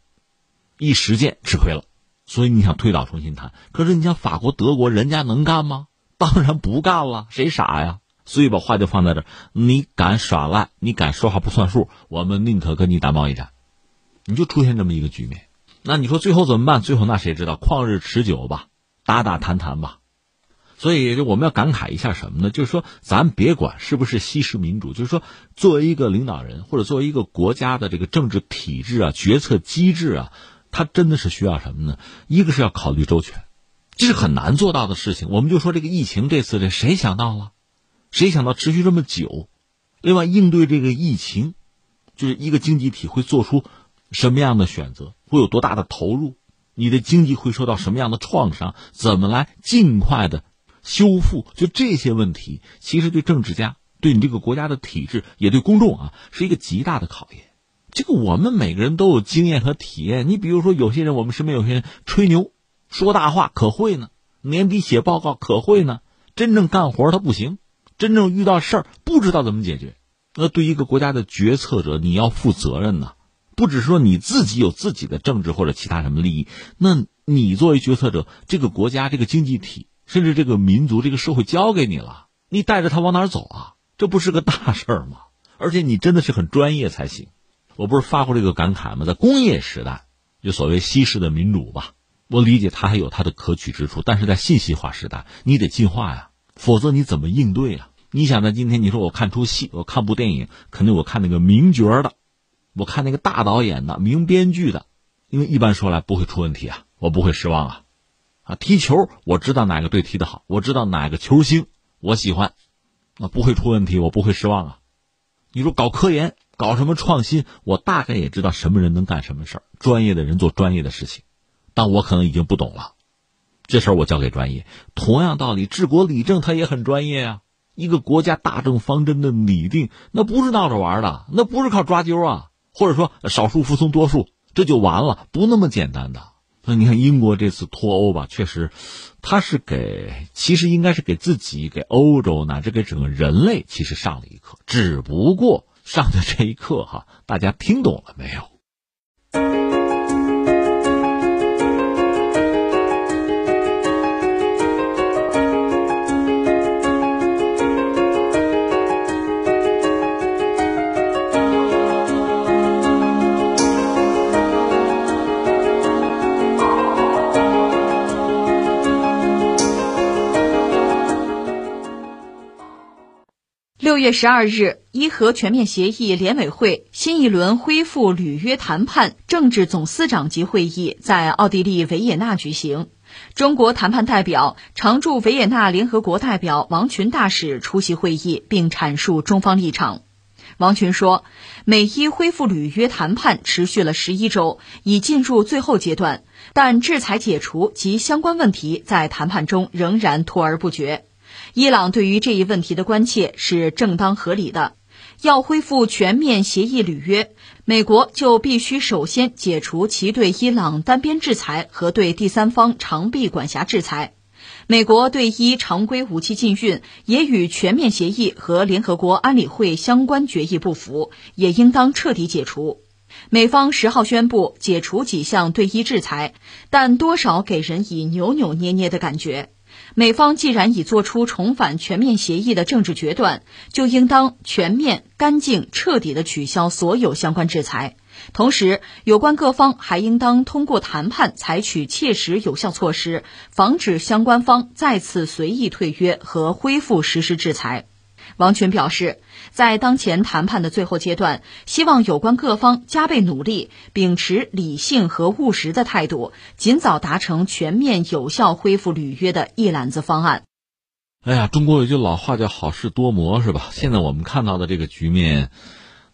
[0.79, 1.83] 一实践吃亏了，
[2.29, 5.87] 所以你想推倒重新谈，可是你想法国、德国人家能干吗？
[6.19, 8.01] 当然不干了，谁傻呀？
[8.27, 13.49] 所以把话就放在这儿：你敢耍赖，你敢说话不算数，我们宁可跟你打贸易战。
[14.27, 15.47] 你就出现这么一个局面，
[15.83, 16.83] 那你说最后怎么办？
[16.83, 17.57] 最后那谁知道？
[17.57, 18.67] 旷日持久吧，
[19.07, 20.01] 打打谈谈吧。
[20.77, 22.51] 所以我们要感慨一下什么呢？
[22.51, 25.23] 就是说，咱别管是不是西式民主，就是说，
[25.57, 30.33] 作为一个领导人或者作为一个国家的这个政治体制啊、决策机制啊，
[30.71, 31.99] 他真的是需要什么呢？
[32.27, 33.45] 一个是要考虑周全，
[33.97, 35.29] 这是很难做到的事情。
[35.31, 37.53] 我们就说这个疫情这次这谁想到了？
[38.11, 39.49] 谁想到持续这么久？
[40.01, 41.55] 另外，应对这个疫情，
[42.17, 43.65] 就是一个经济体会做出。
[44.11, 46.37] 什么样的选择会有多大的投入？
[46.75, 48.75] 你的经济会受到什么样的创伤？
[48.93, 50.45] 怎么来尽快的
[50.83, 51.47] 修复？
[51.55, 57.48] 就这些问题，其实对政治家、对你这个国家的体制，也对公众啊，是一个极大的考验。
[57.91, 60.29] 这个我们每个人都有经验和体验。
[60.29, 62.53] 你比如说，有些人我们身边有些人吹牛、
[62.89, 64.09] 说大话，可会呢；
[64.43, 66.01] 年底写报告，可会呢。
[66.37, 67.59] 真正干活他不行，
[67.97, 69.97] 真正遇到事儿不知道怎么解决。
[70.37, 73.15] 那对一个国家的决策者，你要负责任呐。
[73.57, 83.75] 不只是说你自己有自己的政治或者其他什么利益，那你作为决策者，这个国家、这个经济体，甚至这个民族、这个社会交给你了，你带着他往哪儿走啊？
[83.97, 85.23] 这不是个大事儿吗？
[85.57, 87.27] 而且你真的是很专业才行。
[87.79, 89.07] 我不是发过这个感慨吗？
[89.07, 90.07] 在工业时代，
[90.43, 91.93] 就所谓西式的民主吧，
[92.27, 94.03] 我理解它还有它的可取之处。
[94.05, 97.91] 但是在信息化时代，你得进化呀，否则你怎么应对啊？
[98.11, 102.15] 你想在今天，你说我看出戏，我看部电影，肯定我看那个名角的。
[102.75, 104.87] 我看那个大导演的、名编剧的，
[105.29, 107.83] 因为一般说来不会出问题啊，我不会失望啊。
[108.43, 111.67] 啊，踢球我知道哪个队踢得好，我知道哪个球星
[112.01, 112.55] 我喜欢，
[113.19, 114.79] 那不会出问题，我不会失望啊。
[115.53, 121.23] 你说搞科研、搞什么创新，我大概也知道什么人能干什么事儿，专业的人做专业的事情，
[121.73, 122.93] 但我可能已经不懂了，
[123.67, 124.67] 这事儿我交给专业。
[124.95, 127.41] 同样道理，治国理政他也很专业啊。
[127.77, 132.47] 一个国家大政方针的拟定，那不是闹着玩的，那不是靠抓阄啊。
[132.75, 136.23] 或者说少数服从多数，这就完了，不那么简单的。
[136.65, 138.71] 那你看英国这次脱欧吧，确实，
[139.23, 144.59] 他是给，其实应该是给自己、给欧洲乃至给整个人类，其实上了一课。
[144.67, 149.68] 只不过上的这一课哈，大家听懂了没有？
[173.89, 182.89] 六月十二日，伊核全面协议联委会新一轮恢复履约谈判政治总司长级会议在奥地利维也纳举行。
[183.35, 190.03] 中国谈判代表、常驻维也纳联合国代表王群大使出席会议，并阐述中方立场。
[190.59, 191.25] 王群说，
[191.65, 201.07] 美伊恢复履约谈判持续了十一周，已进入最后阶段，但制裁解除及相关问题在谈判中仍然拖而不决。
[201.59, 204.75] 伊朗对于这一问题的关切是正当合理的。
[205.23, 207.33] 要恢复全面协议履约，
[207.65, 214.15] 美国就必须首先解除其对伊朗单边制裁和对第三方长臂管辖制裁。
[214.69, 222.83] 美国对伊常规武器禁运也与全面协议和联合国安理会相关决议不符，也应当彻底解除。
[223.31, 226.35] 美方十号宣布解除几项对伊制裁，
[226.71, 229.51] 但多少给人以扭扭捏捏的感觉。
[229.99, 233.43] 美方既然已作出重返全面协议的政治决断，
[233.73, 237.97] 就应当全面、干净、彻底地取消所有相关制裁。
[238.33, 247.87] 同时，有关各方还应当通过谈判采取切实有效措施，防止相关方再次随意退约和恢复实施制裁。
[248.39, 249.19] 王群表示，
[249.51, 260.45] 在当前谈判的最后阶段，希望有关各方加倍努力，秉持理性和务实的态度，尽早达成全面有效恢复履约的一揽子方案。
[261.25, 263.71] 哎呀，中国有句老话叫“好事多磨”，是吧？
[263.73, 265.51] 现在我们看到的这个局面，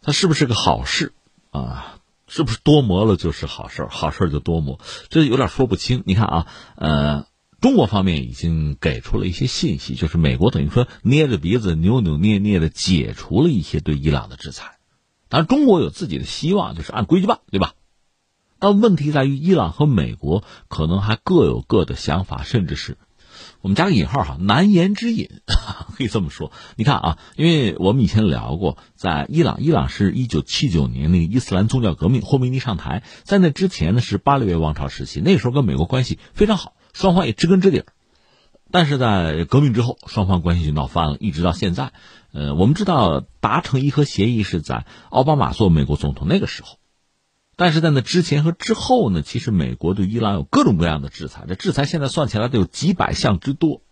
[0.01, 1.13] 它是不是个好事
[1.51, 1.97] 啊？
[2.27, 3.87] 是不是多磨了就是好事？
[3.91, 6.03] 好事就多磨，这有点说不清。
[6.07, 6.47] 你看啊，
[6.77, 7.27] 呃。
[7.65, 14.77] 中国方面已经给出了一些信息，就是美国等于说捏着鼻子扭扭捏捏的解除了一些对伊朗的制裁，
[15.31, 17.73] 当然中国有自己的希望，就是按规矩办，对吧？
[18.59, 22.99] 但问题在于伊朗和美国可能还各有各的想法，甚至是
[23.63, 25.31] 我们加个引号哈，难言之隐，
[25.97, 26.53] 可以这么说。
[26.77, 36.75] 你看啊，因为我们以前聊过，在伊朗，伊朗是一九七九年那个伊斯兰宗教革命，霍梅尼上台，在那之前呢是巴列维王朝时期，那时候跟美国关系非常好。
[36.95, 37.87] 双方也知根知底儿，
[38.71, 41.93] 但是在革命之后，双方关系就闹翻了，一直到现在。
[42.33, 46.79] 呃，我们知道达成伊核协议是在奥巴马做美国总统那个时候，
[47.57, 53.83] 但是在那之前和之后呢，其实美国对伊朗有各种各样的制裁，这制裁现在算起来得有几百项之多。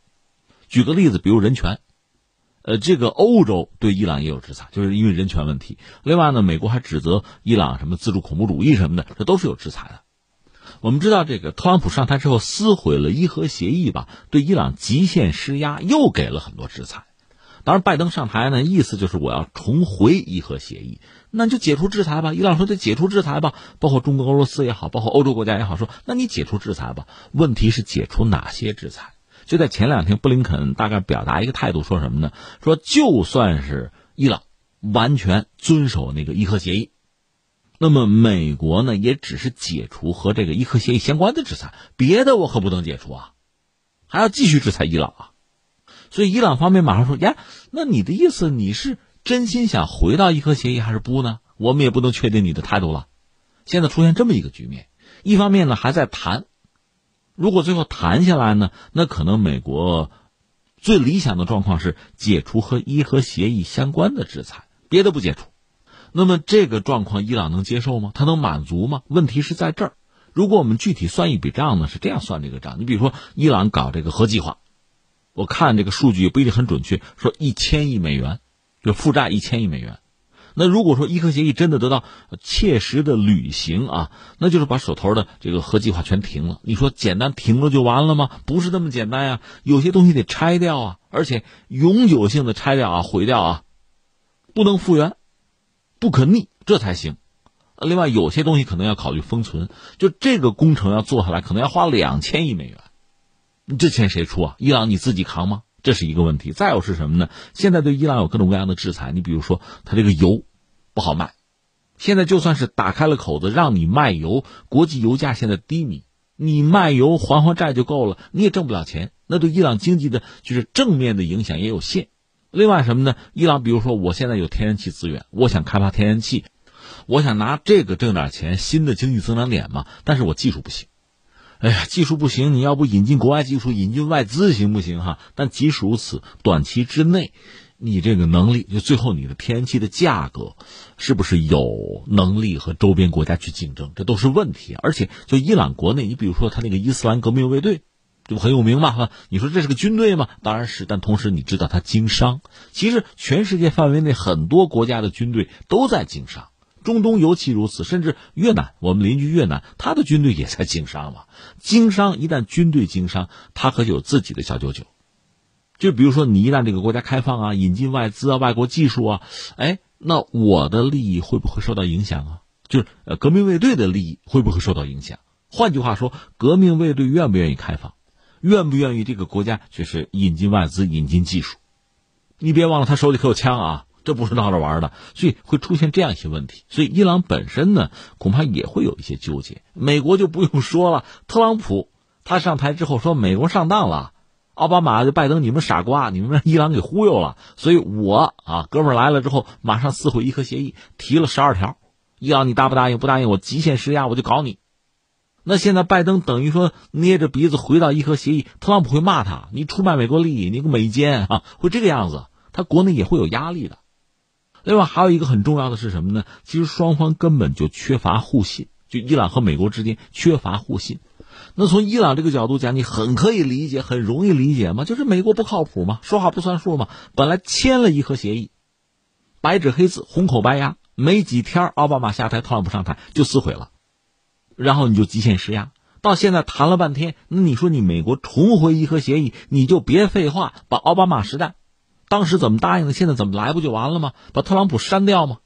[0.68, 1.80] 举个例子，比如人权，
[2.62, 5.76] 呃，这个欧洲对伊朗也有制裁，就是因为人权问题。
[6.02, 10.00] 另外呢，美国还指责伊朗什么自助恐怖主义什么的，这都是有制裁的。
[10.82, 17.04] 我们知道，这个特朗普上台之后撕毁了伊核协议吧，对伊朗极限施压，又给了很多制裁。
[17.62, 22.34] 当然，拜登上台呢，意思就是我要重回伊核协议，那就解除制裁吧。
[22.34, 27.06] 伊朗说得解除制裁吧，包括中国、俄罗斯也好，包括欧洲国家也好，说那你解除制裁吧。
[27.30, 29.12] 问题是解除哪些制裁？
[29.44, 32.32] 就在前两天，布林肯大概表达一个态度，说什么呢？
[32.64, 34.42] 说就算是伊朗
[34.80, 36.90] 完全遵守那个伊核协议。
[37.82, 43.32] 那么美国呢，也只是解除和这个伊核协议相关的制裁，别的我可不能解除啊，
[44.06, 45.30] 还要继续制裁伊朗啊。
[46.12, 47.36] 所以伊朗方面马上说：“呀，
[47.72, 51.40] 那你的意思你是真心想回到伊核协议还是不呢？
[51.56, 53.08] 我们也不能确定你的态度了。”
[53.66, 54.86] 现在出现这么一个局面，
[55.24, 56.44] 一方面呢还在谈，
[57.34, 60.12] 如果最后谈下来呢，那可能美国
[60.80, 65.51] 最理想的状况是解除和伊核协议相关的制裁，别的不解除。
[66.12, 68.10] 那么这个状况，伊朗能接受吗？
[68.14, 69.02] 他能满足吗？
[69.08, 69.92] 问题是在这儿。
[70.32, 72.76] 如果我们具体算一笔账呢，是这样算这个账。
[72.78, 74.58] 你比如说，伊朗搞这个核计划，
[75.32, 78.40] 我看这个数据不一定很准确，说一千亿美元，
[78.82, 79.98] 就负债一千亿美元。
[80.54, 82.04] 那如果说伊核协议真的得到
[82.40, 86.60] 切实的履行啊，那就是把手头的这个核计划全停了。
[86.62, 88.28] 你说简单停了就完了吗？
[88.44, 93.62] 不是那么简单呀，有些东西得拆掉啊，而且永久性的拆掉啊，毁掉啊，
[94.52, 95.16] 不能复原。
[96.02, 97.16] 不可逆，这才行。
[97.78, 99.68] 另外，有些东西可能要考虑封存。
[99.98, 102.80] 就这个工程要做下来，可能要花两千亿美元。
[103.78, 104.56] 这钱谁出啊？
[104.58, 105.62] 伊朗你自己扛吗？
[105.80, 106.50] 这是一个问题。
[106.50, 107.28] 再有是什么呢？
[107.54, 109.12] 现在对伊朗有各种各样的制裁。
[109.12, 110.42] 你比如说，它这个油
[110.92, 111.34] 不好卖。
[111.98, 116.02] 现在就算是打开了口子让你卖油，国际油价现在低迷，
[116.34, 119.12] 你卖油还还债就够了，你也挣不了钱。
[119.28, 122.08] 那对伊朗经济的就是正面的影响也有限。
[122.52, 123.16] 另外什么呢？
[123.32, 126.44] 伊朗，比如说，我现在有天然气资源，我想开发天然气，
[127.06, 129.86] 我想拿这个挣点钱，新的经济增长点嘛。
[130.04, 130.88] 但是我技术不行，
[131.60, 135.18] 哎呀，技术不行，你要不引进国外技术，引进外资行不行哈？
[135.34, 137.32] 但即使如此，短期之内，
[137.78, 140.54] 你这个能力，就最后你的天然气的价格，
[140.98, 143.92] 是不是有能力和周边国家去竞争？
[143.96, 144.74] 这都是问题。
[144.74, 147.80] 而且，就伊朗国内，你比如说他那个伊斯兰革命卫队。
[148.26, 150.28] 就很有名嘛哈，你说这是个军队吗？
[150.42, 152.40] 当然是，但同时你知道它经商。
[152.70, 156.48] 其实全世界范围内很多国家的军队都在经商，
[156.84, 161.24] 中东尤其如此，甚至越南，我们邻居越南，他的军队也在经商嘛。
[161.58, 164.84] 经商一旦军队经商，他可有自己的小九九。
[165.78, 169.20] 就比如说你一旦这个国家开放啊，引进外资啊，外国技术啊，
[169.56, 172.38] 哎，那我的利益会不会受到影响啊？
[172.68, 175.18] 就是呃，革命卫队的利益会不会受到影响？
[175.50, 177.94] 换句话说，革命卫队愿不愿意开放？
[178.42, 181.56] 愿不愿意这个国家就是引进外资、引进技术？
[182.38, 186.64] 你别忘了，他手里可有枪啊，这不是闹着玩的，所以会出现这样一些问题。
[186.68, 189.62] 所以伊朗本身呢，恐怕也会有一些纠结。
[189.74, 191.88] 美国就不用说了，特朗普
[192.24, 194.12] 他上台之后说美国上当了，
[194.54, 197.36] 奥巴马就拜登你们傻瓜，你们让伊朗给忽悠了。
[197.56, 201.76] 所以我啊，哥们来了之后，马上撕毁伊核协议，提了十二条，
[202.18, 202.98] 伊朗你答不答应？
[202.98, 204.58] 不答应，我极限施压，我就搞你。
[205.44, 213.78] 那现在拜登等于说捏着鼻子回到伊核协议，特朗普会骂他，你出卖美国利益，你个美奸啊，会这个样子，他国内也会有压力的。
[214.62, 216.24] 另外还有一个很重要的是什么呢？
[216.44, 221.00] 其实双方根本就缺乏互信，就伊朗和美国之间缺乏互信。
[221.56, 226.88] 那从伊朗这个角度讲，你很可以理解，很容易理解嘛，就是美国不靠谱嘛，说话不算数嘛。
[227.16, 228.52] 本来签了伊核协议，
[229.40, 233.71] 白纸黑字，红口白牙，没几天奥巴马下台，特朗普上台就撕毁了。
[234.56, 241.54] 然后你就极限施压，到现在谈了半天，那你说你美国重回伊核协议，你就别废话，把奥巴马时代
[242.08, 244.12] 当时怎么答应的，现在怎么来不就完了吗？
[244.32, 245.38] 把特朗普删掉吗？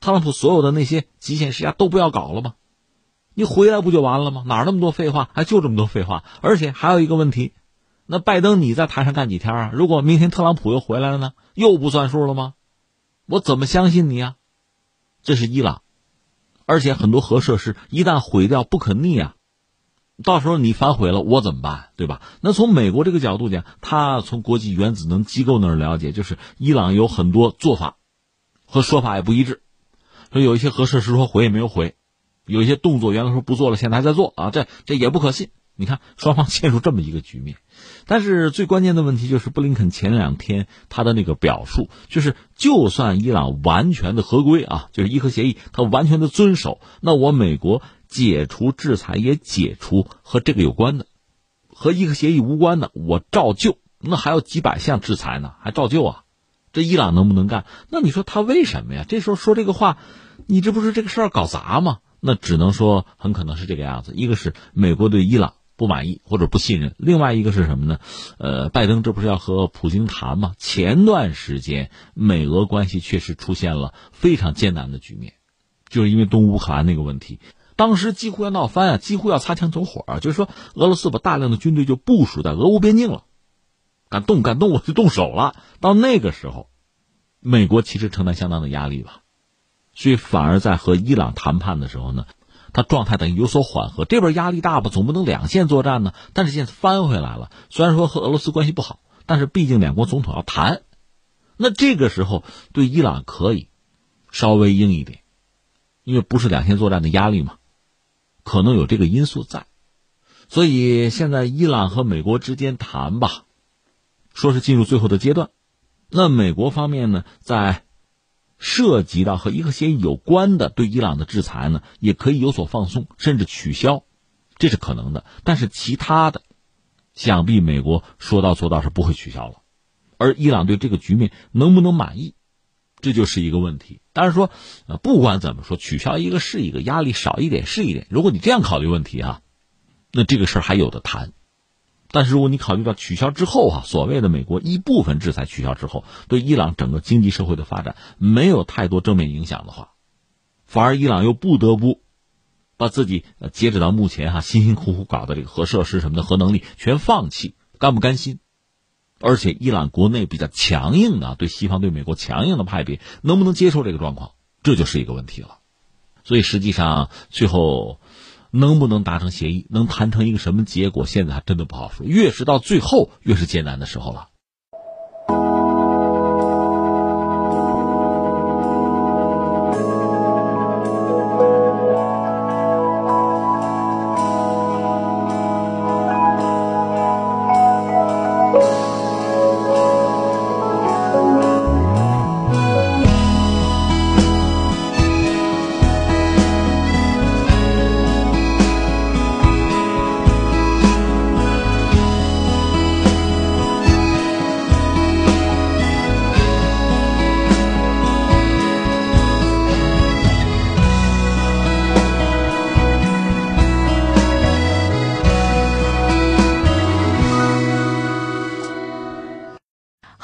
[0.00, 2.54] 特朗普所有的那些极限施压都不要搞了吗？
[3.34, 4.42] 你回来不就完了吗？
[4.46, 5.28] 哪那么多废话？
[5.34, 6.24] 还就这么多废话？
[6.40, 7.52] 而且还有一个问题，
[8.06, 9.70] 那拜登你在台上干几天啊？
[9.72, 11.32] 如果明天特朗普又回来了呢？
[11.54, 12.54] 又不算数了吗？
[13.26, 14.36] 我怎么相信你啊？
[15.22, 15.82] 这是伊朗。
[16.70, 19.34] 而且很多核设施一旦毁掉不可逆啊，
[20.22, 21.88] 到时候你反悔了我怎么办？
[21.96, 22.22] 对吧？
[22.42, 27.96] 那从美国这个角度讲，他从国际原子能机构那儿了解，就是伊朗有很多做法
[28.64, 29.62] 和说法也不一致，
[30.32, 31.96] 说有一些核设施说毁也没有毁，
[32.46, 35.50] 有一些动作原来说不做了，现在还在做啊，这这也不可信。
[35.74, 37.56] 你看，双方陷入这么一个局面，
[38.06, 51.06] 但是最关键的问题就是布林肯前两天他的那个表述，就是就算伊朗完全的合规啊，就是伊核协议他完全的遵守，那我美国解除制裁也解除和这个有关的，
[51.68, 53.78] 和伊核协议无关的，我照旧。
[54.02, 56.24] 那还有几百项制裁呢，还照旧啊？
[56.72, 57.66] 这伊朗能不能干？
[57.90, 59.04] 那你说他为什么呀？
[59.06, 59.98] 这时候说这个话，
[60.46, 61.98] 你这不是这个事儿搞砸吗？
[62.18, 64.12] 那只能说很可能是这个样子。
[64.14, 65.54] 一个是美国对伊朗。
[65.80, 68.00] 不满意或者不信任，另外一个是什么呢？
[68.36, 70.52] 呃，拜登这不是要和普京谈吗？
[70.58, 75.32] 前段时间美俄关系确实出现了非常艰难的局面，
[75.88, 77.40] 就是因为东乌克兰那个问题，
[77.76, 83.24] 当时几乎要闹翻啊，几乎要擦枪走火啊，就是说俄罗斯把大量的军队就部署在俄乌边境了，
[84.10, 85.54] 敢动敢动我就动手了。
[85.80, 86.68] 到那个时候，
[87.40, 89.22] 美国其实承担相当的压力吧，
[89.94, 92.26] 所以反而在和伊朗谈判的时候呢。
[92.72, 96.12] 他状态等于有所缓和，这边压力大吧，总不能两线作战呢。
[96.32, 100.82] 但是现在翻回来了，虽然说和俄罗斯关系不好，但是毕竟两国总统要谈，
[101.56, 103.68] 那这个时候对伊朗可以
[104.30, 105.20] 稍微硬一点，
[106.04, 107.54] 因为不是两线作战的压力嘛，
[108.44, 109.66] 可能有这个因素在。
[110.48, 113.44] 所以现在伊朗和美国之间谈吧，
[114.34, 115.50] 说是进入最后的阶段，
[116.08, 117.84] 那美国方面呢，在。
[118.60, 124.04] 涉及到和伊核协议有关的对伊朗的制裁呢，也可以有所放松，甚至取消，
[124.58, 125.24] 这是可能的。
[125.42, 126.42] 但是其他的，
[127.14, 129.62] 想必美国说到做到是不会取消了。
[130.18, 132.34] 而伊朗对这个局面能不能满意，
[133.00, 134.02] 这就是一个问题。
[134.12, 134.50] 但是说，
[134.86, 138.06] 呃，不管怎么说，取消一个是一个，压力少一点是一点。
[138.10, 139.40] 如果你这样考虑问题啊，
[140.12, 141.32] 那这个事儿还有的谈。
[142.12, 149.92] 但是如果你考虑到取消之后啊，所谓的美国一部分制裁取消之后，对伊朗整个经济社会的发展没有太多正面影响的话，
[150.66, 152.02] 反而伊朗又不得不
[152.76, 158.40] 把自己截止到目前哈辛辛苦苦搞的这个核设施什么的核能力全放弃，甘不甘心？
[159.20, 164.32] 而且伊朗国内比较强硬的对西方对美国强硬的派别能不能接受这个状况，
[164.64, 165.58] 这就是一个问题了。
[166.24, 168.00] 所以实际上最后。
[168.50, 172.06] 能不能达成协议，能谈成一个什么结果，现在还真的不好说。
[172.06, 174.29] 越是到最后，越是艰难的时候了。